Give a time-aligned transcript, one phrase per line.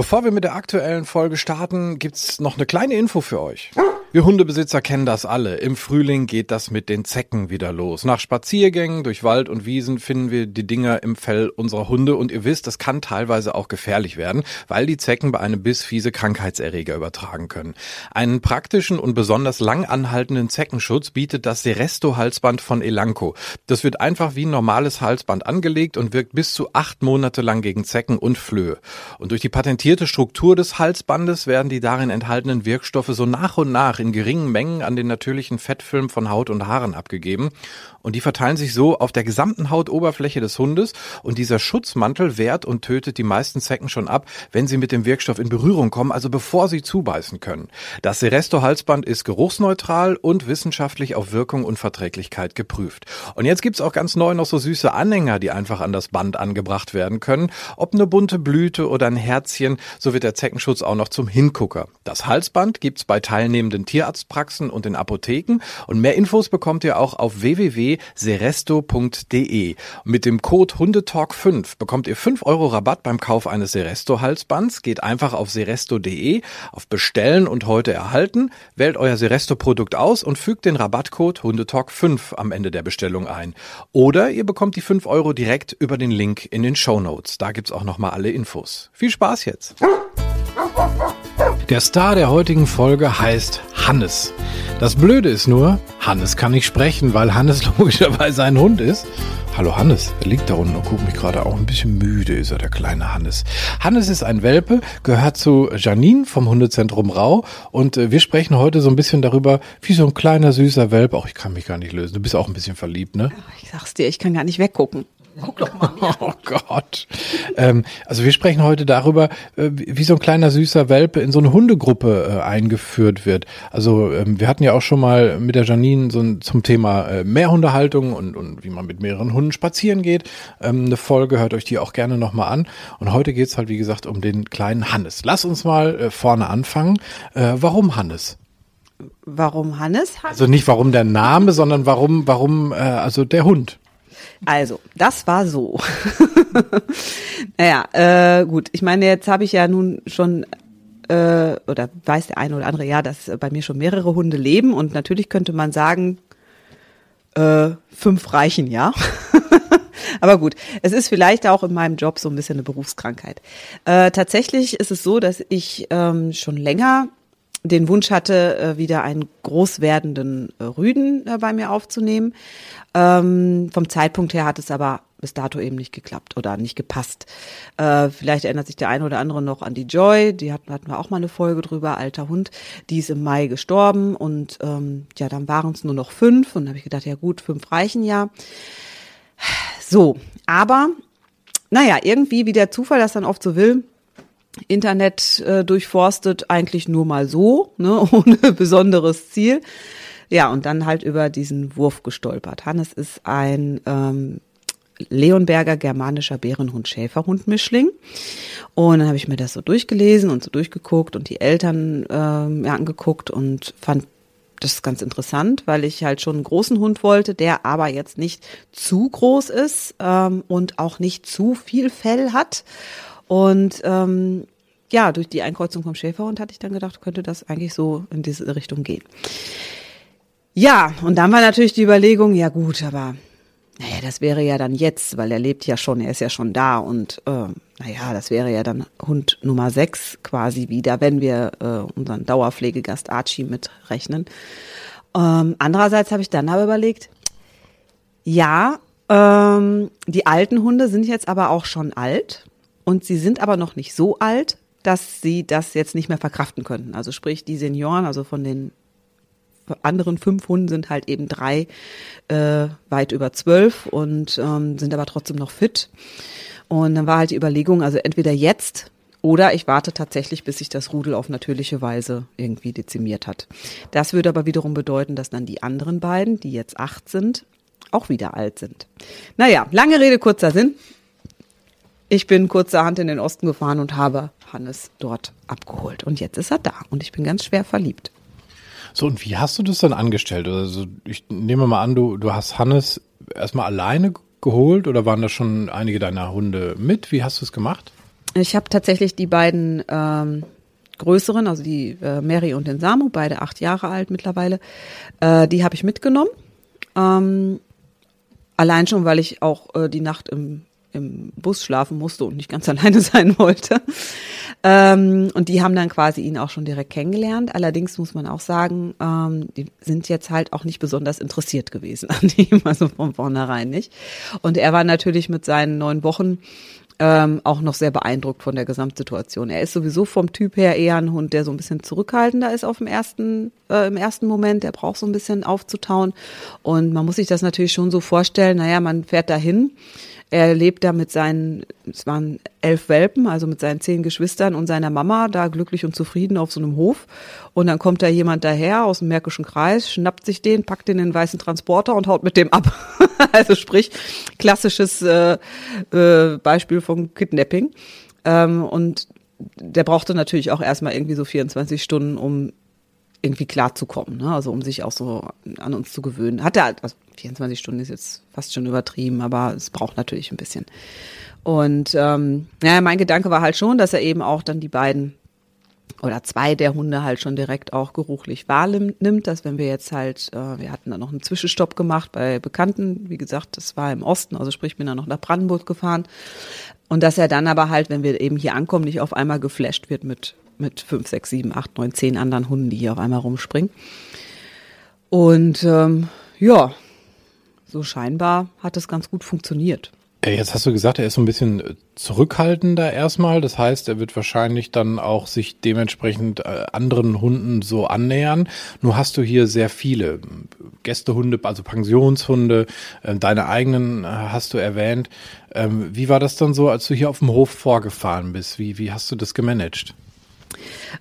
[0.00, 3.70] Bevor wir mit der aktuellen Folge starten, gibt's noch eine kleine Info für euch.
[4.12, 5.58] Wir Hundebesitzer kennen das alle.
[5.58, 8.04] Im Frühling geht das mit den Zecken wieder los.
[8.04, 12.32] Nach Spaziergängen durch Wald und Wiesen finden wir die Dinger im Fell unserer Hunde und
[12.32, 16.10] ihr wisst, das kann teilweise auch gefährlich werden, weil die Zecken bei einem Biss fiese
[16.10, 17.74] Krankheitserreger übertragen können.
[18.10, 23.36] Einen praktischen und besonders lang anhaltenden Zeckenschutz bietet das Seresto-Halsband von Elanco.
[23.68, 27.62] Das wird einfach wie ein normales Halsband angelegt und wirkt bis zu acht Monate lang
[27.62, 28.78] gegen Zecken und Flöhe.
[29.20, 33.70] Und durch die patentierte Struktur des Halsbandes werden die darin enthaltenen Wirkstoffe so nach und
[33.70, 37.50] nach in geringen Mengen an den natürlichen Fettfilm von Haut und Haaren abgegeben.
[38.02, 40.92] Und die verteilen sich so auf der gesamten Hautoberfläche des Hundes.
[41.22, 45.04] Und dieser Schutzmantel wehrt und tötet die meisten Zecken schon ab, wenn sie mit dem
[45.04, 47.68] Wirkstoff in Berührung kommen, also bevor sie zubeißen können.
[48.02, 53.04] Das Seresto-Halsband ist geruchsneutral und wissenschaftlich auf Wirkung und Verträglichkeit geprüft.
[53.34, 56.36] Und jetzt gibt's auch ganz neu noch so süße Anhänger, die einfach an das Band
[56.36, 57.50] angebracht werden können.
[57.76, 61.88] Ob eine bunte Blüte oder ein Herzchen, so wird der Zeckenschutz auch noch zum Hingucker.
[62.04, 65.58] Das Halsband gibt's bei teilnehmenden Tierarztpraxen und in Apotheken.
[65.88, 69.74] Und mehr Infos bekommt ihr auch auf www.seresto.de.
[70.04, 74.82] Mit dem Code Hundetalk5 bekommt ihr 5 Euro Rabatt beim Kauf eines Seresto-Halsbands.
[74.82, 80.66] Geht einfach auf seresto.de, auf Bestellen und heute erhalten, wählt euer Seresto-Produkt aus und fügt
[80.66, 83.56] den Rabattcode Hundetalk5 am Ende der Bestellung ein.
[83.92, 87.38] Oder ihr bekommt die 5 Euro direkt über den Link in den Show Notes.
[87.38, 88.90] Da gibt's auch nochmal alle Infos.
[88.92, 89.74] Viel Spaß jetzt!
[91.70, 94.34] Der Star der heutigen Folge heißt Hannes.
[94.80, 99.06] Das Blöde ist nur, Hannes kann nicht sprechen, weil Hannes logischerweise ein Hund ist.
[99.56, 102.50] Hallo Hannes, er liegt da unten und guckt mich gerade auch ein bisschen müde, ist
[102.50, 103.44] er, der kleine Hannes.
[103.78, 108.80] Hannes ist ein Welpe, gehört zu Janine vom Hundezentrum Rau und äh, wir sprechen heute
[108.80, 111.78] so ein bisschen darüber, wie so ein kleiner süßer Welpe, auch ich kann mich gar
[111.78, 113.30] nicht lösen, du bist auch ein bisschen verliebt, ne?
[113.62, 115.04] Ich sag's dir, ich kann gar nicht weggucken.
[115.40, 116.10] Guck doch mal mir.
[116.20, 117.06] Oh Gott.
[117.56, 121.38] Ähm, also wir sprechen heute darüber, äh, wie so ein kleiner süßer Welpe in so
[121.38, 123.46] eine Hundegruppe äh, eingeführt wird.
[123.70, 127.06] Also ähm, wir hatten ja auch schon mal mit der Janine so ein, zum Thema
[127.08, 130.28] äh, Mehrhundehaltung und, und wie man mit mehreren Hunden spazieren geht.
[130.60, 132.66] Ähm, eine Folge, hört euch die auch gerne nochmal an.
[132.98, 135.22] Und heute geht's halt, wie gesagt, um den kleinen Hannes.
[135.24, 136.98] Lass uns mal äh, vorne anfangen.
[137.34, 138.38] Äh, warum Hannes?
[139.24, 140.12] Warum Hannes?
[140.22, 143.78] Also nicht warum der Name, sondern warum, warum, äh, also der Hund.
[144.44, 145.78] Also, das war so.
[147.58, 148.68] naja, äh, gut.
[148.72, 150.44] Ich meine, jetzt habe ich ja nun schon
[151.08, 154.72] äh, oder weiß der eine oder andere ja, dass bei mir schon mehrere Hunde leben
[154.72, 156.18] und natürlich könnte man sagen,
[157.34, 158.92] äh, fünf reichen ja.
[160.20, 163.42] Aber gut, es ist vielleicht auch in meinem Job so ein bisschen eine Berufskrankheit.
[163.84, 167.08] Äh, tatsächlich ist es so, dass ich ähm, schon länger
[167.62, 172.34] den Wunsch hatte, äh, wieder einen groß werdenden äh, Rüden äh, bei mir aufzunehmen.
[172.94, 177.26] Ähm, vom Zeitpunkt her hat es aber bis dato eben nicht geklappt oder nicht gepasst.
[177.76, 180.88] Äh, vielleicht erinnert sich der eine oder andere noch an die Joy, die hatten, hatten
[180.88, 182.50] wir auch mal eine Folge drüber, alter Hund,
[182.88, 186.68] die ist im Mai gestorben und ähm, ja, dann waren es nur noch fünf und
[186.68, 188.30] habe ich gedacht, ja gut, fünf reichen ja.
[189.80, 190.16] So,
[190.46, 190.88] aber
[191.70, 193.84] naja, irgendwie, wie der Zufall das dann oft so will,
[194.68, 199.60] Internet äh, durchforstet eigentlich nur mal so, ne, ohne besonderes Ziel.
[200.28, 202.64] Ja, und dann halt über diesen Wurf gestolpert.
[202.64, 204.40] Hannes ist ein ähm,
[205.08, 207.90] Leonberger germanischer Bärenhund-Schäferhund-Mischling.
[208.74, 212.64] Und dann habe ich mir das so durchgelesen und so durchgeguckt und die Eltern ähm,
[212.64, 214.06] ja, angeguckt und fand
[214.60, 218.46] das ganz interessant, weil ich halt schon einen großen Hund wollte, der aber jetzt nicht
[218.72, 222.64] zu groß ist ähm, und auch nicht zu viel Fell hat.
[223.30, 224.48] Und ähm,
[224.90, 228.22] ja, durch die Einkreuzung vom Schäferhund hatte ich dann gedacht, könnte das eigentlich so in
[228.22, 229.04] diese Richtung gehen.
[230.52, 233.14] Ja, und dann war natürlich die Überlegung, ja gut, aber
[233.78, 236.52] naja, das wäre ja dann jetzt, weil er lebt ja schon, er ist ja schon
[236.52, 241.52] da und äh, naja, das wäre ja dann Hund Nummer 6 quasi wieder, wenn wir
[241.60, 244.24] äh, unseren Dauerpflegegast Archie mitrechnen.
[245.16, 247.10] Ähm, andererseits habe ich dann aber überlegt,
[248.24, 252.49] ja, ähm, die alten Hunde sind jetzt aber auch schon alt
[252.90, 256.64] und sie sind aber noch nicht so alt, dass sie das jetzt nicht mehr verkraften
[256.64, 256.96] könnten.
[256.96, 258.72] Also sprich, die Senioren, also von den
[259.82, 261.68] anderen fünf Hunden sind halt eben drei
[262.26, 265.88] äh, weit über zwölf und ähm, sind aber trotzdem noch fit.
[266.66, 268.90] Und dann war halt die Überlegung, also entweder jetzt
[269.22, 273.46] oder ich warte tatsächlich, bis sich das Rudel auf natürliche Weise irgendwie dezimiert hat.
[273.92, 277.44] Das würde aber wiederum bedeuten, dass dann die anderen beiden, die jetzt acht sind,
[277.92, 278.88] auch wieder alt sind.
[279.36, 280.74] Naja, lange Rede, kurzer Sinn.
[282.12, 286.02] Ich bin kurzerhand in den Osten gefahren und habe Hannes dort abgeholt.
[286.02, 288.10] Und jetzt ist er da und ich bin ganz schwer verliebt.
[288.92, 290.48] So, und wie hast du das dann angestellt?
[290.48, 293.00] Also ich nehme mal an, du, du hast Hannes
[293.32, 297.12] erstmal alleine geholt oder waren da schon einige deiner Hunde mit?
[297.12, 297.92] Wie hast du es gemacht?
[298.34, 300.44] ich habe tatsächlich die beiden ähm,
[300.98, 304.58] größeren, also die äh, Mary und den Samu, beide acht Jahre alt mittlerweile,
[305.20, 306.30] äh, die habe ich mitgenommen.
[306.96, 307.60] Ähm,
[308.56, 312.48] allein schon, weil ich auch äh, die Nacht im, im Bus schlafen musste und nicht
[312.48, 313.80] ganz alleine sein wollte.
[314.62, 317.54] Ähm, und die haben dann quasi ihn auch schon direkt kennengelernt.
[317.54, 322.10] Allerdings muss man auch sagen, ähm, die sind jetzt halt auch nicht besonders interessiert gewesen
[322.10, 323.92] an ihm, also von vornherein nicht.
[324.42, 326.38] Und er war natürlich mit seinen neun Wochen
[327.00, 329.48] ähm, auch noch sehr beeindruckt von der Gesamtsituation.
[329.48, 332.62] Er ist sowieso vom Typ her eher ein Hund, der so ein bisschen zurückhaltender ist
[332.62, 334.62] auf dem ersten, äh, im ersten Moment.
[334.64, 336.12] Der braucht so ein bisschen aufzutauen.
[336.62, 339.70] Und man muss sich das natürlich schon so vorstellen, naja, man fährt dahin
[340.30, 344.68] er lebt da mit seinen, es waren elf Welpen, also mit seinen zehn Geschwistern und
[344.68, 347.06] seiner Mama, da glücklich und zufrieden auf so einem Hof.
[347.52, 351.00] Und dann kommt da jemand daher aus dem Märkischen Kreis, schnappt sich den, packt den
[351.00, 352.72] in den weißen Transporter und haut mit dem ab.
[353.32, 353.90] also sprich,
[354.38, 355.36] klassisches äh,
[355.92, 357.72] äh, Beispiel von Kidnapping.
[358.24, 359.08] Ähm, und
[359.56, 362.52] der brauchte natürlich auch erstmal irgendwie so 24 Stunden, um
[363.22, 364.32] irgendwie klarzukommen, ne?
[364.32, 365.28] also um sich auch so
[365.58, 366.42] an uns zu gewöhnen.
[366.42, 370.36] Hat er, also 24 Stunden ist jetzt fast schon übertrieben, aber es braucht natürlich ein
[370.36, 370.66] bisschen.
[371.42, 375.14] Und ähm, naja, mein Gedanke war halt schon, dass er eben auch dann die beiden
[376.02, 380.30] oder zwei der Hunde halt schon direkt auch geruchlich wahrnimmt, dass wenn wir jetzt halt,
[380.32, 384.02] äh, wir hatten dann noch einen Zwischenstopp gemacht bei Bekannten, wie gesagt, das war im
[384.02, 386.04] Osten, also sprich bin dann noch nach Brandenburg gefahren
[386.88, 389.90] und dass er dann aber halt, wenn wir eben hier ankommen, nicht auf einmal geflasht
[389.90, 393.20] wird mit mit fünf, sechs, sieben, acht, neun, zehn anderen Hunden, die hier auf einmal
[393.20, 393.70] rumspringen.
[395.08, 396.08] Und ähm,
[396.38, 396.74] ja,
[397.66, 399.90] so scheinbar hat es ganz gut funktioniert.
[400.22, 403.40] Jetzt hast du gesagt, er ist so ein bisschen äh, zurückhaltender erstmal.
[403.40, 408.46] Das heißt, er wird wahrscheinlich dann auch sich dementsprechend äh, anderen Hunden so annähern.
[408.82, 410.20] Nur hast du hier sehr viele
[410.82, 412.66] Gästehunde, also Pensionshunde.
[413.02, 415.08] Äh, deine eigenen hast du erwähnt.
[415.54, 418.58] Ähm, wie war das dann so, als du hier auf dem Hof vorgefahren bist?
[418.58, 419.94] Wie, wie hast du das gemanagt?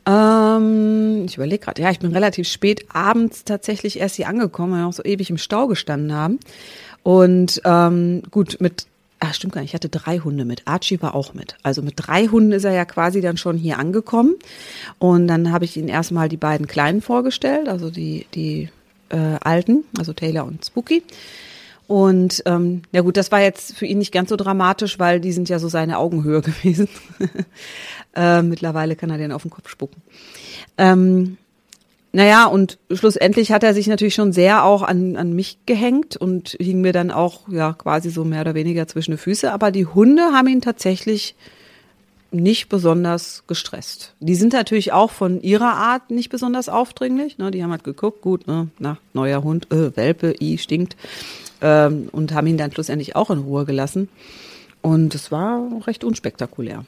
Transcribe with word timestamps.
Ähm, 0.06 1.25
ich 1.25 1.36
überlege 1.36 1.65
gerade, 1.65 1.81
ja, 1.81 1.92
ich 1.92 2.00
bin 2.00 2.13
relativ 2.13 2.48
spät 2.48 2.86
abends 2.94 3.44
tatsächlich 3.44 4.00
erst 4.00 4.15
hier 4.15 4.30
angekommen, 4.30 4.72
weil 4.72 4.80
wir 4.80 4.88
auch 4.88 4.94
so 4.94 5.04
ewig 5.04 5.30
im 5.30 5.38
Stau 5.38 5.68
gestanden 5.68 6.13
haben. 6.13 6.39
Und 7.04 7.62
ähm, 7.65 8.24
gut, 8.31 8.57
mit 8.60 8.86
Ah, 9.21 9.33
stimmt 9.33 9.54
gar 9.54 9.62
nicht. 9.62 9.71
Ich 9.71 9.75
hatte 9.75 9.89
drei 9.89 10.19
Hunde 10.19 10.45
mit. 10.45 10.62
Archie 10.66 11.01
war 11.01 11.13
auch 11.13 11.33
mit. 11.33 11.57
Also 11.62 11.81
mit 11.81 11.95
drei 11.98 12.27
Hunden 12.27 12.54
ist 12.54 12.63
er 12.63 12.71
ja 12.71 12.86
quasi 12.86 13.19
dann 13.19 13.36
schon 13.36 13.57
hier 13.57 13.77
angekommen. 13.77 14.36
Und 14.98 15.27
dann 15.27 15.51
habe 15.51 15.66
ich 15.66 15.75
ihn 15.75 15.89
erstmal 15.89 16.30
die 16.30 16.38
beiden 16.38 16.68
Kleinen 16.68 17.01
vorgestellt, 17.01 17.68
also 17.68 17.89
die, 17.89 18.27
die 18.33 18.69
äh, 19.10 19.38
Alten, 19.42 19.83
also 19.98 20.13
Taylor 20.13 20.45
und 20.45 20.63
Spooky. 20.63 21.04
Und 21.86 22.44
ähm, 22.45 22.83
ja 22.92 23.01
gut, 23.01 23.18
das 23.18 23.31
war 23.31 23.42
jetzt 23.42 23.75
für 23.75 23.88
ihn 23.88 23.98
nicht 23.98 24.13
ganz 24.13 24.30
so 24.30 24.36
dramatisch, 24.36 25.00
weil 25.00 25.19
die 25.19 25.31
sind 25.31 25.50
ja 25.50 25.60
so 25.60 25.68
seine 25.68 25.98
Augenhöhe 25.98 26.42
gewesen. 26.44 26.88
äh, 28.15 28.42
mittlerweile 28.42 28.95
kann 28.95 29.10
er 29.10 29.18
den 29.18 29.33
auf 29.33 29.42
den 29.42 29.51
Kopf 29.51 29.68
spucken. 29.68 30.01
Ähm, 30.77 31.38
naja, 32.11 32.45
und 32.45 32.79
schlussendlich 32.91 33.51
hat 33.51 33.63
er 33.63 33.73
sich 33.73 33.88
natürlich 33.88 34.15
schon 34.15 34.33
sehr 34.33 34.63
auch 34.65 34.81
an, 34.81 35.15
an 35.15 35.33
mich 35.33 35.59
gehängt 35.65 36.17
und 36.17 36.57
hing 36.59 36.81
mir 36.81 36.91
dann 36.91 37.11
auch 37.11 37.47
ja 37.50 37.73
quasi 37.73 38.09
so 38.09 38.25
mehr 38.25 38.41
oder 38.41 38.56
weniger 38.56 38.88
zwischen 38.88 39.11
die 39.11 39.17
Füße. 39.17 39.51
Aber 39.51 39.69
die 39.71 39.85
Hunde 39.85 40.23
haben 40.33 40.47
ihn 40.47 40.61
tatsächlich 40.61 41.35
nicht 42.31 42.69
besonders 42.69 43.44
gestresst. 43.47 44.15
Die 44.19 44.35
sind 44.35 44.53
natürlich 44.53 44.91
auch 44.91 45.11
von 45.11 45.41
ihrer 45.41 45.73
Art 45.73 46.11
nicht 46.11 46.29
besonders 46.29 46.69
aufdringlich. 46.69 47.38
Ne? 47.38 47.51
Die 47.51 47.63
haben 47.63 47.71
halt 47.71 47.83
geguckt, 47.83 48.21
gut, 48.21 48.47
ne? 48.47 48.69
na, 48.79 48.97
neuer 49.13 49.44
Hund, 49.44 49.71
äh, 49.71 49.95
Welpe, 49.95 50.35
i, 50.39 50.57
stinkt 50.57 50.95
ähm, 51.62 52.09
und 52.12 52.33
haben 52.33 52.47
ihn 52.47 52.57
dann 52.57 52.71
schlussendlich 52.71 53.15
auch 53.15 53.29
in 53.29 53.39
Ruhe 53.39 53.65
gelassen. 53.65 54.09
Und 54.81 55.13
es 55.15 55.31
war 55.31 55.67
recht 55.85 56.03
unspektakulär. 56.03 56.85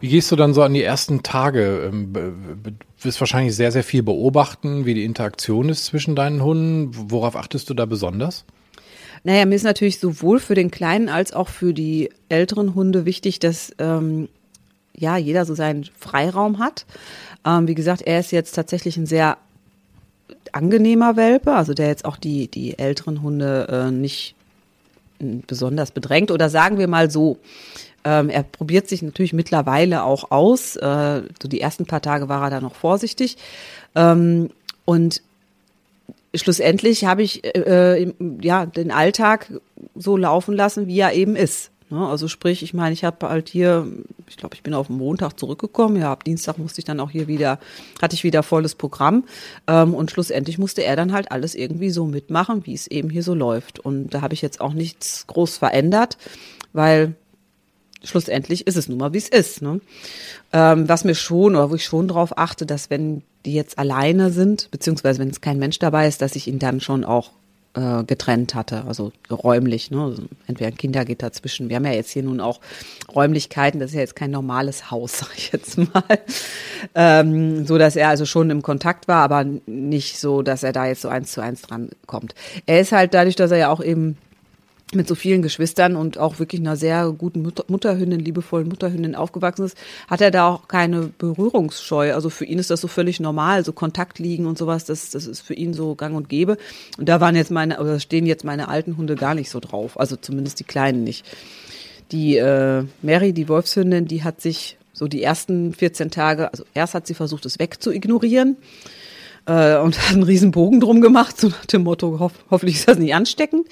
Wie 0.00 0.08
gehst 0.08 0.32
du 0.32 0.36
dann 0.36 0.54
so 0.54 0.62
an 0.62 0.74
die 0.74 0.82
ersten 0.82 1.22
Tage? 1.22 1.90
Ähm, 1.92 2.12
du 2.12 2.72
wirst 3.02 3.20
wahrscheinlich 3.20 3.54
sehr, 3.54 3.70
sehr 3.70 3.84
viel 3.84 4.02
beobachten, 4.02 4.86
wie 4.86 4.94
die 4.94 5.04
Interaktion 5.04 5.68
ist 5.68 5.84
zwischen 5.84 6.16
deinen 6.16 6.42
Hunden. 6.42 6.90
Worauf 7.10 7.36
achtest 7.36 7.68
du 7.70 7.74
da 7.74 7.84
besonders? 7.84 8.44
Naja, 9.22 9.44
mir 9.44 9.54
ist 9.54 9.64
natürlich 9.64 10.00
sowohl 10.00 10.40
für 10.40 10.54
den 10.54 10.70
kleinen 10.70 11.10
als 11.10 11.32
auch 11.32 11.48
für 11.48 11.74
die 11.74 12.10
älteren 12.30 12.74
Hunde 12.74 13.04
wichtig, 13.04 13.38
dass 13.38 13.72
ähm, 13.78 14.28
ja 14.96 15.18
jeder 15.18 15.44
so 15.44 15.54
seinen 15.54 15.84
Freiraum 15.98 16.58
hat. 16.58 16.86
Ähm, 17.44 17.68
wie 17.68 17.74
gesagt, 17.74 18.02
er 18.02 18.20
ist 18.20 18.32
jetzt 18.32 18.52
tatsächlich 18.52 18.96
ein 18.96 19.06
sehr 19.06 19.36
angenehmer 20.52 21.16
Welpe, 21.16 21.52
also 21.52 21.74
der 21.74 21.88
jetzt 21.88 22.06
auch 22.06 22.16
die, 22.16 22.48
die 22.48 22.78
älteren 22.78 23.20
Hunde 23.22 23.68
äh, 23.70 23.90
nicht 23.90 24.34
besonders 25.18 25.90
bedrängt. 25.90 26.30
Oder 26.30 26.48
sagen 26.48 26.78
wir 26.78 26.88
mal 26.88 27.10
so, 27.10 27.38
ähm, 28.04 28.30
er 28.30 28.42
probiert 28.42 28.88
sich 28.88 29.02
natürlich 29.02 29.32
mittlerweile 29.32 30.04
auch 30.04 30.30
aus. 30.30 30.76
Äh, 30.76 31.22
so 31.40 31.48
die 31.48 31.60
ersten 31.60 31.86
paar 31.86 32.02
Tage 32.02 32.28
war 32.28 32.44
er 32.44 32.50
da 32.50 32.60
noch 32.60 32.74
vorsichtig. 32.74 33.36
Ähm, 33.94 34.50
und 34.84 35.22
schlussendlich 36.34 37.04
habe 37.04 37.22
ich 37.22 37.44
äh, 37.44 38.02
äh 38.02 38.12
ja 38.40 38.66
den 38.66 38.90
Alltag 38.90 39.52
so 39.94 40.16
laufen 40.16 40.54
lassen, 40.54 40.86
wie 40.86 41.00
er 41.00 41.12
eben 41.12 41.36
ist. 41.36 41.70
Ne? 41.90 42.06
Also 42.06 42.28
sprich, 42.28 42.62
ich 42.62 42.72
meine, 42.72 42.92
ich 42.92 43.04
habe 43.04 43.28
halt 43.28 43.48
hier, 43.48 43.86
ich 44.28 44.36
glaube, 44.36 44.54
ich 44.54 44.62
bin 44.62 44.74
auf 44.74 44.88
Montag 44.88 45.38
zurückgekommen. 45.38 45.96
Ja, 45.96 46.12
ab 46.12 46.24
Dienstag 46.24 46.56
musste 46.56 46.80
ich 46.80 46.84
dann 46.84 47.00
auch 47.00 47.10
hier 47.10 47.26
wieder, 47.26 47.58
hatte 48.00 48.14
ich 48.14 48.24
wieder 48.24 48.42
volles 48.42 48.74
Programm. 48.76 49.24
Ähm, 49.66 49.94
und 49.94 50.10
schlussendlich 50.10 50.58
musste 50.58 50.84
er 50.84 50.96
dann 50.96 51.12
halt 51.12 51.32
alles 51.32 51.54
irgendwie 51.54 51.90
so 51.90 52.06
mitmachen, 52.06 52.64
wie 52.64 52.74
es 52.74 52.86
eben 52.86 53.10
hier 53.10 53.22
so 53.22 53.34
läuft. 53.34 53.80
Und 53.80 54.10
da 54.10 54.22
habe 54.22 54.34
ich 54.34 54.42
jetzt 54.42 54.60
auch 54.60 54.72
nichts 54.72 55.26
groß 55.26 55.58
verändert, 55.58 56.16
weil 56.72 57.16
schlussendlich 58.04 58.66
ist 58.66 58.76
es 58.76 58.88
nun 58.88 58.98
mal, 58.98 59.12
wie 59.12 59.18
es 59.18 59.28
ist. 59.28 59.62
Ne? 59.62 59.80
Ähm, 60.52 60.88
was 60.88 61.04
mir 61.04 61.14
schon, 61.14 61.56
oder 61.56 61.70
wo 61.70 61.74
ich 61.74 61.84
schon 61.84 62.08
drauf 62.08 62.36
achte, 62.36 62.66
dass 62.66 62.90
wenn 62.90 63.22
die 63.44 63.54
jetzt 63.54 63.78
alleine 63.78 64.30
sind, 64.30 64.70
beziehungsweise 64.70 65.18
wenn 65.18 65.30
es 65.30 65.40
kein 65.40 65.58
Mensch 65.58 65.78
dabei 65.78 66.08
ist, 66.08 66.22
dass 66.22 66.36
ich 66.36 66.46
ihn 66.46 66.58
dann 66.58 66.80
schon 66.80 67.04
auch 67.04 67.30
äh, 67.74 68.02
getrennt 68.04 68.54
hatte, 68.54 68.84
also 68.86 69.12
räumlich. 69.30 69.90
Ne? 69.90 70.02
Also 70.02 70.24
entweder 70.46 70.68
ein 70.68 70.76
Kinder 70.76 71.04
geht 71.04 71.22
dazwischen. 71.22 71.68
Wir 71.68 71.76
haben 71.76 71.84
ja 71.84 71.92
jetzt 71.92 72.10
hier 72.10 72.22
nun 72.22 72.40
auch 72.40 72.60
Räumlichkeiten, 73.14 73.80
das 73.80 73.90
ist 73.90 73.94
ja 73.94 74.00
jetzt 74.00 74.16
kein 74.16 74.30
normales 74.30 74.90
Haus, 74.90 75.18
sag 75.18 75.36
ich 75.36 75.52
jetzt 75.52 75.78
mal. 75.78 76.18
Ähm, 76.94 77.66
so 77.66 77.78
dass 77.78 77.96
er 77.96 78.08
also 78.08 78.26
schon 78.26 78.50
im 78.50 78.62
Kontakt 78.62 79.08
war, 79.08 79.22
aber 79.22 79.44
nicht 79.66 80.18
so, 80.18 80.42
dass 80.42 80.62
er 80.62 80.72
da 80.72 80.86
jetzt 80.86 81.02
so 81.02 81.08
eins 81.08 81.32
zu 81.32 81.40
eins 81.40 81.62
dran 81.62 81.90
kommt. 82.06 82.34
Er 82.66 82.80
ist 82.80 82.92
halt 82.92 83.14
dadurch, 83.14 83.36
dass 83.36 83.50
er 83.50 83.58
ja 83.58 83.70
auch 83.70 83.82
eben 83.82 84.18
mit 84.92 85.06
so 85.06 85.14
vielen 85.14 85.42
Geschwistern 85.42 85.94
und 85.94 86.18
auch 86.18 86.38
wirklich 86.38 86.60
einer 86.60 86.76
sehr 86.76 87.12
guten 87.16 87.42
Mutter 87.42 87.64
Mutterhündin, 87.68 88.18
liebevollen 88.18 88.68
Mutterhündin 88.68 89.14
aufgewachsen 89.14 89.66
ist, 89.66 89.78
hat 90.08 90.20
er 90.20 90.30
da 90.30 90.48
auch 90.48 90.66
keine 90.66 91.12
Berührungsscheu. 91.16 92.12
Also 92.12 92.28
für 92.28 92.44
ihn 92.44 92.58
ist 92.58 92.70
das 92.70 92.80
so 92.80 92.88
völlig 92.88 93.20
normal, 93.20 93.64
so 93.64 93.72
Kontakt 93.72 94.18
liegen 94.18 94.46
und 94.46 94.58
sowas, 94.58 94.84
das, 94.84 95.10
das 95.10 95.26
ist 95.26 95.40
für 95.40 95.54
ihn 95.54 95.74
so 95.74 95.94
gang 95.94 96.16
und 96.16 96.28
gäbe. 96.28 96.56
Und 96.98 97.08
da 97.08 97.20
waren 97.20 97.36
jetzt 97.36 97.50
meine, 97.50 97.80
oder 97.80 98.00
stehen 98.00 98.26
jetzt 98.26 98.44
meine 98.44 98.68
alten 98.68 98.96
Hunde 98.96 99.14
gar 99.14 99.34
nicht 99.34 99.50
so 99.50 99.60
drauf, 99.60 99.98
also 99.98 100.16
zumindest 100.16 100.58
die 100.58 100.64
kleinen 100.64 101.04
nicht. 101.04 101.24
Die 102.10 102.36
äh, 102.36 102.84
Mary, 103.02 103.32
die 103.32 103.48
Wolfshündin, 103.48 104.06
die 104.06 104.24
hat 104.24 104.40
sich 104.40 104.76
so 104.92 105.06
die 105.06 105.22
ersten 105.22 105.72
14 105.72 106.10
Tage, 106.10 106.50
also 106.50 106.64
erst 106.74 106.94
hat 106.94 107.06
sie 107.06 107.14
versucht, 107.14 107.46
es 107.46 107.60
wegzuignorieren 107.60 108.56
äh, 109.46 109.76
und 109.78 109.98
hat 110.00 110.14
einen 110.14 110.24
riesen 110.24 110.50
Bogen 110.50 110.80
drum 110.80 111.00
gemacht, 111.00 111.40
so 111.40 111.48
nach 111.48 111.66
dem 111.66 111.82
Motto, 111.84 112.18
hoff, 112.18 112.32
hoffentlich 112.50 112.76
ist 112.76 112.88
das 112.88 112.98
nicht 112.98 113.14
ansteckend. 113.14 113.66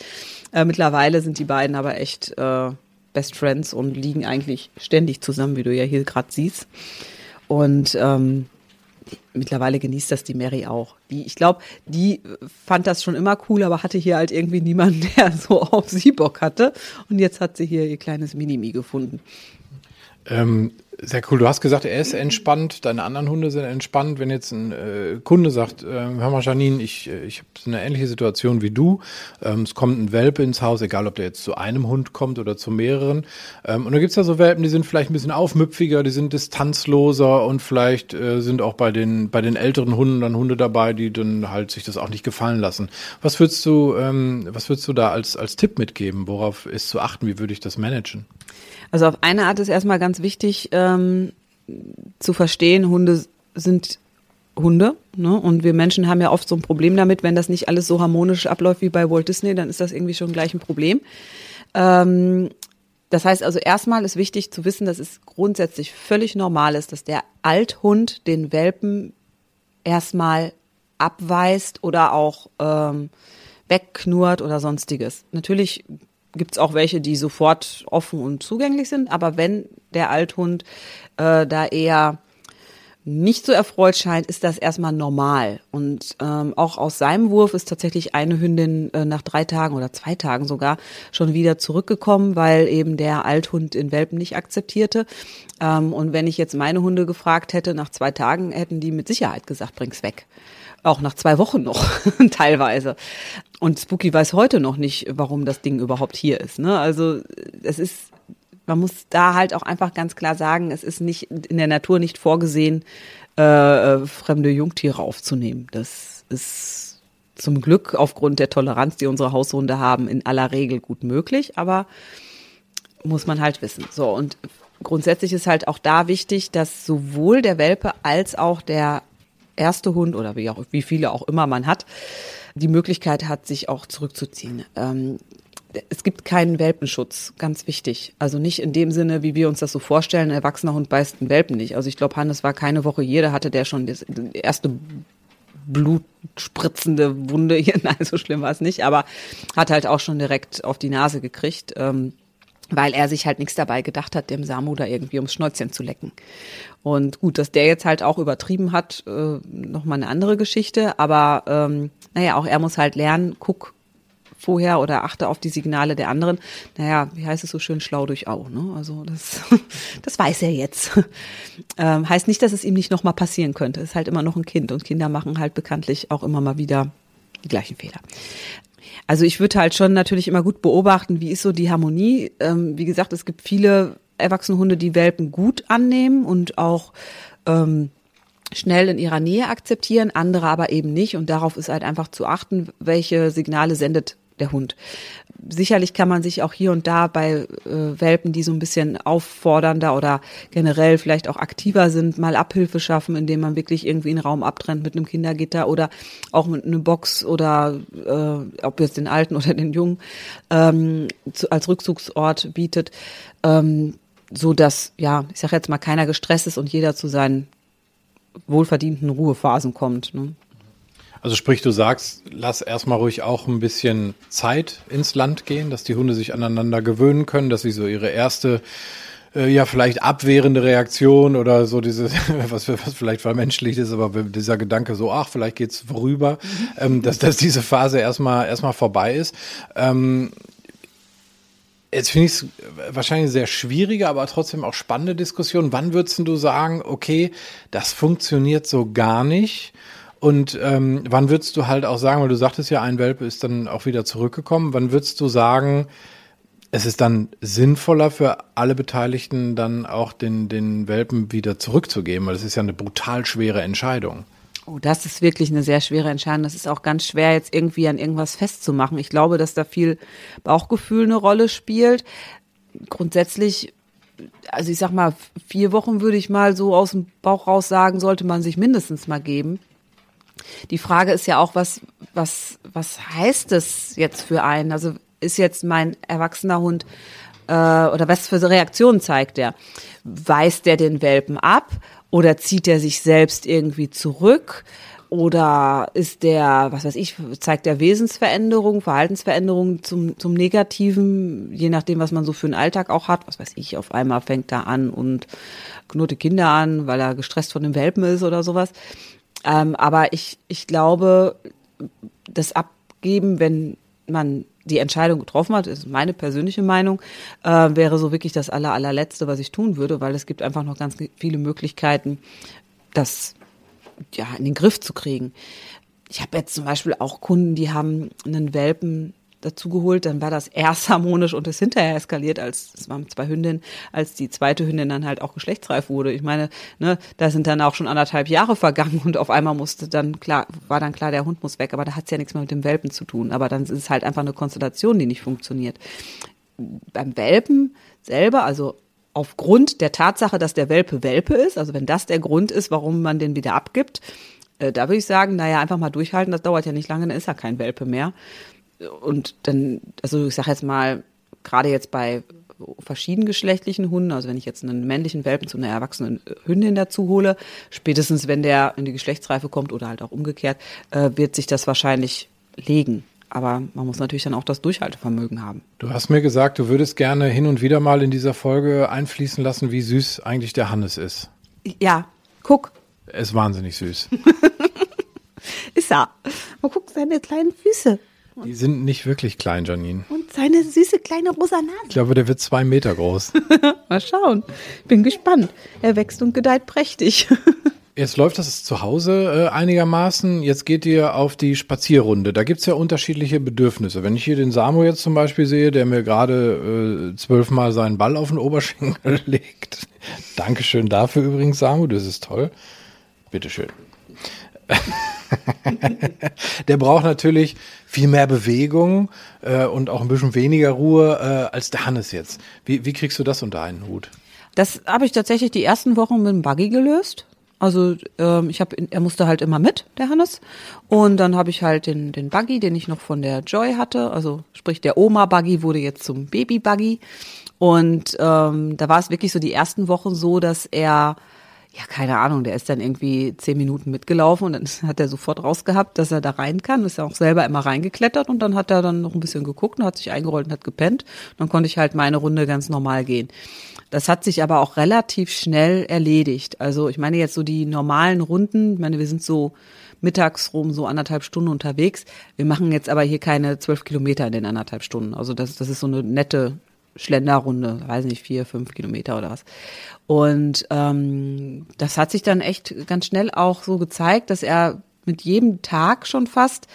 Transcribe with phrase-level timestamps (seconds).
[0.52, 2.70] Äh, mittlerweile sind die beiden aber echt äh,
[3.12, 6.66] Best Friends und liegen eigentlich ständig zusammen, wie du ja hier gerade siehst.
[7.48, 8.46] Und ähm,
[9.32, 10.96] mittlerweile genießt das die Mary auch.
[11.10, 12.20] Die, ich glaube, die
[12.66, 16.12] fand das schon immer cool, aber hatte hier halt irgendwie niemanden, der so auf sie
[16.12, 16.72] Bock hatte.
[17.08, 19.20] Und jetzt hat sie hier ihr kleines Minimi gefunden.
[20.28, 21.38] Ähm, sehr cool.
[21.38, 24.18] Du hast gesagt, er ist entspannt, deine anderen Hunde sind entspannt.
[24.18, 27.84] Wenn jetzt ein äh, Kunde sagt, äh, hör mal Janine, ich, äh, ich habe eine
[27.84, 29.00] ähnliche Situation wie du.
[29.40, 32.40] Ähm, es kommt ein Welpe ins Haus, egal ob der jetzt zu einem Hund kommt
[32.40, 33.26] oder zu mehreren.
[33.64, 36.32] Ähm, und da gibt's ja so Welpen, die sind vielleicht ein bisschen aufmüpfiger, die sind
[36.32, 40.94] distanzloser und vielleicht äh, sind auch bei den, bei den älteren Hunden dann Hunde dabei,
[40.94, 42.88] die dann halt sich das auch nicht gefallen lassen.
[43.22, 46.26] Was würdest du, ähm, was würdest du da als, als Tipp mitgeben?
[46.26, 47.28] Worauf ist zu achten?
[47.28, 48.26] Wie würde ich das managen?
[48.90, 51.32] Also auf eine Art ist erstmal ganz wichtig ähm,
[52.18, 53.98] zu verstehen, Hunde sind
[54.56, 54.96] Hunde.
[55.16, 55.38] Ne?
[55.38, 58.00] Und wir Menschen haben ja oft so ein Problem damit, wenn das nicht alles so
[58.00, 61.00] harmonisch abläuft wie bei Walt Disney, dann ist das irgendwie schon gleich ein Problem.
[61.74, 62.50] Ähm,
[63.10, 67.04] das heißt also erstmal ist wichtig zu wissen, dass es grundsätzlich völlig normal ist, dass
[67.04, 69.12] der Althund den Welpen
[69.84, 70.52] erstmal
[70.98, 73.10] abweist oder auch ähm,
[73.68, 75.24] wegknurrt oder sonstiges.
[75.32, 75.84] Natürlich
[76.34, 79.10] gibt es auch welche, die sofort offen und zugänglich sind.
[79.10, 80.64] Aber wenn der Althund
[81.16, 82.18] äh, da eher
[83.08, 85.60] nicht so erfreut scheint, ist das erstmal normal.
[85.70, 89.92] Und ähm, auch aus seinem Wurf ist tatsächlich eine Hündin äh, nach drei Tagen oder
[89.92, 90.76] zwei Tagen sogar
[91.10, 95.06] schon wieder zurückgekommen, weil eben der Althund in Welpen nicht akzeptierte.
[95.58, 99.08] Ähm, und wenn ich jetzt meine Hunde gefragt hätte, nach zwei Tagen hätten die mit
[99.08, 100.26] Sicherheit gesagt, bring's weg.
[100.82, 101.84] Auch nach zwei Wochen noch,
[102.30, 102.96] teilweise.
[103.60, 106.58] Und Spooky weiß heute noch nicht, warum das Ding überhaupt hier ist.
[106.58, 106.78] Ne?
[106.78, 107.20] Also
[107.62, 108.10] es ist,
[108.66, 111.98] man muss da halt auch einfach ganz klar sagen, es ist nicht in der Natur
[111.98, 112.84] nicht vorgesehen,
[113.36, 115.66] äh, fremde Jungtiere aufzunehmen.
[115.72, 117.00] Das ist
[117.34, 121.86] zum Glück aufgrund der Toleranz, die unsere Haushunde haben, in aller Regel gut möglich, aber
[123.04, 123.84] muss man halt wissen.
[123.90, 124.36] So, und
[124.82, 129.02] grundsätzlich ist halt auch da wichtig, dass sowohl der Welpe als auch der
[129.58, 131.86] erste Hund oder wie, auch, wie viele auch immer man hat,
[132.54, 134.64] die Möglichkeit hat, sich auch zurückzuziehen.
[134.76, 135.18] Ähm,
[135.90, 138.14] es gibt keinen Welpenschutz, ganz wichtig.
[138.18, 141.16] Also nicht in dem Sinne, wie wir uns das so vorstellen, ein erwachsener Hund beißt
[141.20, 141.76] einen Welpen nicht.
[141.76, 144.70] Also ich glaube, Hannes war keine Woche da hatte der schon das erste
[145.66, 147.74] blutspritzende Wunde hier.
[147.82, 149.04] Nein, so schlimm war es nicht, aber
[149.56, 151.74] hat halt auch schon direkt auf die Nase gekriegt.
[151.76, 152.14] Ähm,
[152.70, 155.82] weil er sich halt nichts dabei gedacht hat, dem Samu da irgendwie ums Schnäuzchen zu
[155.82, 156.12] lecken.
[156.82, 160.98] Und gut, dass der jetzt halt auch übertrieben hat, äh, nochmal eine andere Geschichte.
[160.98, 163.74] Aber ähm, naja, auch er muss halt lernen, guck
[164.38, 166.38] vorher oder achte auf die Signale der anderen.
[166.76, 168.48] Naja, wie heißt es so schön, schlau durch Au.
[168.48, 168.72] Ne?
[168.76, 169.40] Also das,
[170.02, 170.92] das weiß er jetzt.
[171.76, 173.80] Ähm, heißt nicht, dass es ihm nicht nochmal passieren könnte.
[173.80, 176.90] Ist halt immer noch ein Kind und Kinder machen halt bekanntlich auch immer mal wieder
[177.44, 178.00] die gleichen Fehler.
[179.06, 182.32] Also ich würde halt schon natürlich immer gut beobachten, wie ist so die Harmonie.
[182.40, 186.92] Ähm, wie gesagt, es gibt viele erwachsene Hunde, die Welpen gut annehmen und auch
[187.46, 187.90] ähm,
[188.52, 191.16] schnell in ihrer Nähe akzeptieren, andere aber eben nicht.
[191.16, 194.76] Und darauf ist halt einfach zu achten, welche Signale sendet der Hund.
[195.48, 198.96] Sicherlich kann man sich auch hier und da bei äh, Welpen, die so ein bisschen
[198.96, 200.20] auffordernder oder
[200.50, 204.82] generell vielleicht auch aktiver sind, mal Abhilfe schaffen, indem man wirklich irgendwie einen Raum abtrennt
[204.82, 205.90] mit einem Kindergitter oder
[206.32, 209.98] auch mit einer Box oder äh, ob jetzt den Alten oder den Jungen
[210.50, 212.90] ähm, zu, als Rückzugsort bietet,
[213.42, 213.94] ähm,
[214.30, 217.48] so dass ja, ich sage jetzt mal keiner gestresst ist und jeder zu seinen
[218.46, 220.14] wohlverdienten Ruhephasen kommt.
[220.14, 220.34] Ne?
[221.20, 225.82] Also sprich, du sagst, lass erstmal ruhig auch ein bisschen Zeit ins Land gehen, dass
[225.82, 228.60] die Hunde sich aneinander gewöhnen können, dass sie so ihre erste
[229.34, 232.10] äh, ja vielleicht abwehrende Reaktion oder so diese,
[232.48, 236.68] was, was vielleicht vermenschlicht ist, aber dieser Gedanke so, ach, vielleicht geht's vorüber, mhm.
[236.78, 239.34] ähm, dass, dass diese Phase erstmal erstmal vorbei ist.
[239.74, 240.30] Ähm,
[241.92, 242.46] Jetzt finde ich es
[242.90, 245.72] wahrscheinlich sehr schwierige, aber trotzdem auch spannende Diskussion.
[245.72, 247.30] Wann würdest du sagen, okay,
[247.70, 249.72] das funktioniert so gar nicht?
[250.20, 253.42] Und ähm, wann würdest du halt auch sagen, weil du sagtest ja, ein Welpe ist
[253.44, 255.86] dann auch wieder zurückgekommen, wann würdest du sagen,
[256.70, 262.34] es ist dann sinnvoller für alle Beteiligten dann auch den, den Welpen wieder zurückzugeben, weil
[262.34, 264.24] es ist ja eine brutal schwere Entscheidung.
[264.68, 266.42] Oh, das ist wirklich eine sehr schwere Entscheidung.
[266.42, 268.98] Das ist auch ganz schwer, jetzt irgendwie an irgendwas festzumachen.
[268.98, 269.98] Ich glaube, dass da viel
[270.44, 272.04] Bauchgefühl eine Rolle spielt.
[272.90, 273.72] Grundsätzlich,
[274.50, 275.14] also ich sag mal,
[275.46, 279.08] vier Wochen würde ich mal so aus dem Bauch raus sagen, sollte man sich mindestens
[279.08, 279.58] mal geben.
[280.70, 281.80] Die Frage ist ja auch, was,
[282.12, 284.72] was, was heißt es jetzt für einen?
[284.72, 286.84] Also ist jetzt mein erwachsener Hund
[287.46, 289.54] äh, oder was für Reaktionen zeigt der?
[290.04, 291.70] Weist der den Welpen ab
[292.10, 294.64] oder zieht er sich selbst irgendwie zurück?
[295.10, 301.98] oder ist der, was weiß ich, zeigt der Wesensveränderung, Verhaltensveränderung zum, zum Negativen, je nachdem,
[301.98, 303.26] was man so für einen Alltag auch hat.
[303.26, 305.26] Was weiß ich, auf einmal fängt er an und
[305.88, 308.70] knurrt die Kinder an, weil er gestresst von dem Welpen ist oder sowas.
[309.44, 311.36] Ähm, aber ich, ich glaube,
[312.30, 317.02] das Abgeben, wenn man die Entscheidung getroffen hat, ist meine persönliche Meinung,
[317.42, 320.62] äh, wäre so wirklich das aller, allerletzte, was ich tun würde, weil es gibt einfach
[320.62, 322.18] noch ganz viele Möglichkeiten,
[322.94, 323.34] das
[324.14, 325.32] ja in den Griff zu kriegen.
[326.08, 330.30] Ich habe jetzt zum Beispiel auch Kunden, die haben einen Welpen dazu geholt, dann war
[330.30, 334.66] das erst harmonisch und ist hinterher eskaliert, als es waren zwei Hündinnen, als die zweite
[334.66, 336.12] Hündin dann halt auch geschlechtsreif wurde.
[336.12, 339.88] Ich meine, ne, da sind dann auch schon anderthalb Jahre vergangen und auf einmal musste
[339.88, 342.34] dann klar, war dann klar, der Hund muss weg, aber da hat es ja nichts
[342.34, 343.32] mehr mit dem Welpen zu tun.
[343.32, 345.78] Aber dann ist es halt einfach eine Konstellation, die nicht funktioniert.
[346.56, 348.76] Beim Welpen selber, also
[349.14, 353.02] aufgrund der Tatsache, dass der Welpe Welpe ist, also wenn das der Grund ist, warum
[353.02, 354.00] man den wieder abgibt,
[354.58, 357.16] äh, da würde ich sagen, naja, einfach mal durchhalten, das dauert ja nicht lange, dann
[357.16, 358.12] ist er kein Welpe mehr
[359.00, 361.02] und dann, also ich sage jetzt mal,
[361.42, 362.22] gerade jetzt bei
[362.80, 367.36] verschiedengeschlechtlichen Hunden, also wenn ich jetzt einen männlichen Welpen zu einer erwachsenen Hündin dazu hole,
[367.70, 370.58] spätestens wenn der in die Geschlechtsreife kommt oder halt auch umgekehrt,
[370.90, 373.04] äh, wird sich das wahrscheinlich legen.
[373.30, 375.62] Aber man muss natürlich dann auch das Durchhaltevermögen haben.
[375.78, 379.44] Du hast mir gesagt, du würdest gerne hin und wieder mal in dieser Folge einfließen
[379.44, 381.28] lassen, wie süß eigentlich der Hannes ist.
[381.80, 382.08] Ja,
[382.42, 382.72] guck.
[383.06, 384.08] Er ist wahnsinnig süß.
[385.74, 386.10] ist er.
[386.62, 387.98] Man guckt seine kleinen Füße.
[388.44, 390.04] Die sind nicht wirklich klein, Janine.
[390.08, 391.78] Und seine süße kleine rosa Nase.
[391.84, 393.32] Ich glaube, der wird zwei Meter groß.
[393.88, 394.44] Mal schauen.
[394.86, 395.50] Bin gespannt.
[395.82, 397.28] Er wächst und gedeiht prächtig.
[397.98, 400.44] Jetzt läuft das zu Hause äh, einigermaßen.
[400.44, 402.32] Jetzt geht ihr auf die Spazierrunde.
[402.32, 404.04] Da gibt's ja unterschiedliche Bedürfnisse.
[404.04, 407.98] Wenn ich hier den Samu jetzt zum Beispiel sehe, der mir gerade äh, zwölfmal seinen
[407.98, 409.88] Ball auf den Oberschenkel legt.
[410.36, 411.88] Dankeschön dafür übrigens, Samu.
[411.88, 412.52] Das ist toll.
[413.32, 413.66] Bitteschön.
[416.68, 417.56] der braucht natürlich
[417.88, 419.08] viel mehr Bewegung
[419.40, 422.38] äh, und auch ein bisschen weniger Ruhe äh, als der Hannes jetzt.
[422.66, 424.10] Wie, wie kriegst du das unter einen Hut?
[424.54, 427.24] Das habe ich tatsächlich die ersten Wochen mit dem Buggy gelöst.
[427.58, 430.42] Also ähm, ich habe, er musste halt immer mit, der Hannes.
[430.88, 434.10] Und dann habe ich halt den, den Buggy, den ich noch von der Joy hatte.
[434.10, 437.00] Also sprich der Oma-Buggy wurde jetzt zum Baby-Buggy.
[437.58, 441.16] Und ähm, da war es wirklich so die ersten Wochen so, dass er
[441.74, 445.44] ja, keine Ahnung, der ist dann irgendwie zehn Minuten mitgelaufen und dann hat er sofort
[445.44, 446.84] rausgehabt, dass er da rein kann.
[446.84, 449.78] Ist ja auch selber immer reingeklettert und dann hat er dann noch ein bisschen geguckt
[449.78, 451.04] und hat sich eingerollt und hat gepennt.
[451.36, 453.28] Dann konnte ich halt meine Runde ganz normal gehen.
[453.90, 456.60] Das hat sich aber auch relativ schnell erledigt.
[456.60, 459.52] Also ich meine jetzt so die normalen Runden, ich meine, wir sind so
[460.00, 462.04] mittags rum so anderthalb Stunden unterwegs.
[462.36, 465.14] Wir machen jetzt aber hier keine zwölf Kilometer in den anderthalb Stunden.
[465.14, 466.58] Also das, das ist so eine nette
[466.98, 469.44] Schlenderrunde, weiß nicht, vier, fünf Kilometer oder was.
[470.06, 475.22] Und ähm, das hat sich dann echt ganz schnell auch so gezeigt, dass er mit
[475.22, 476.66] jedem Tag schon fast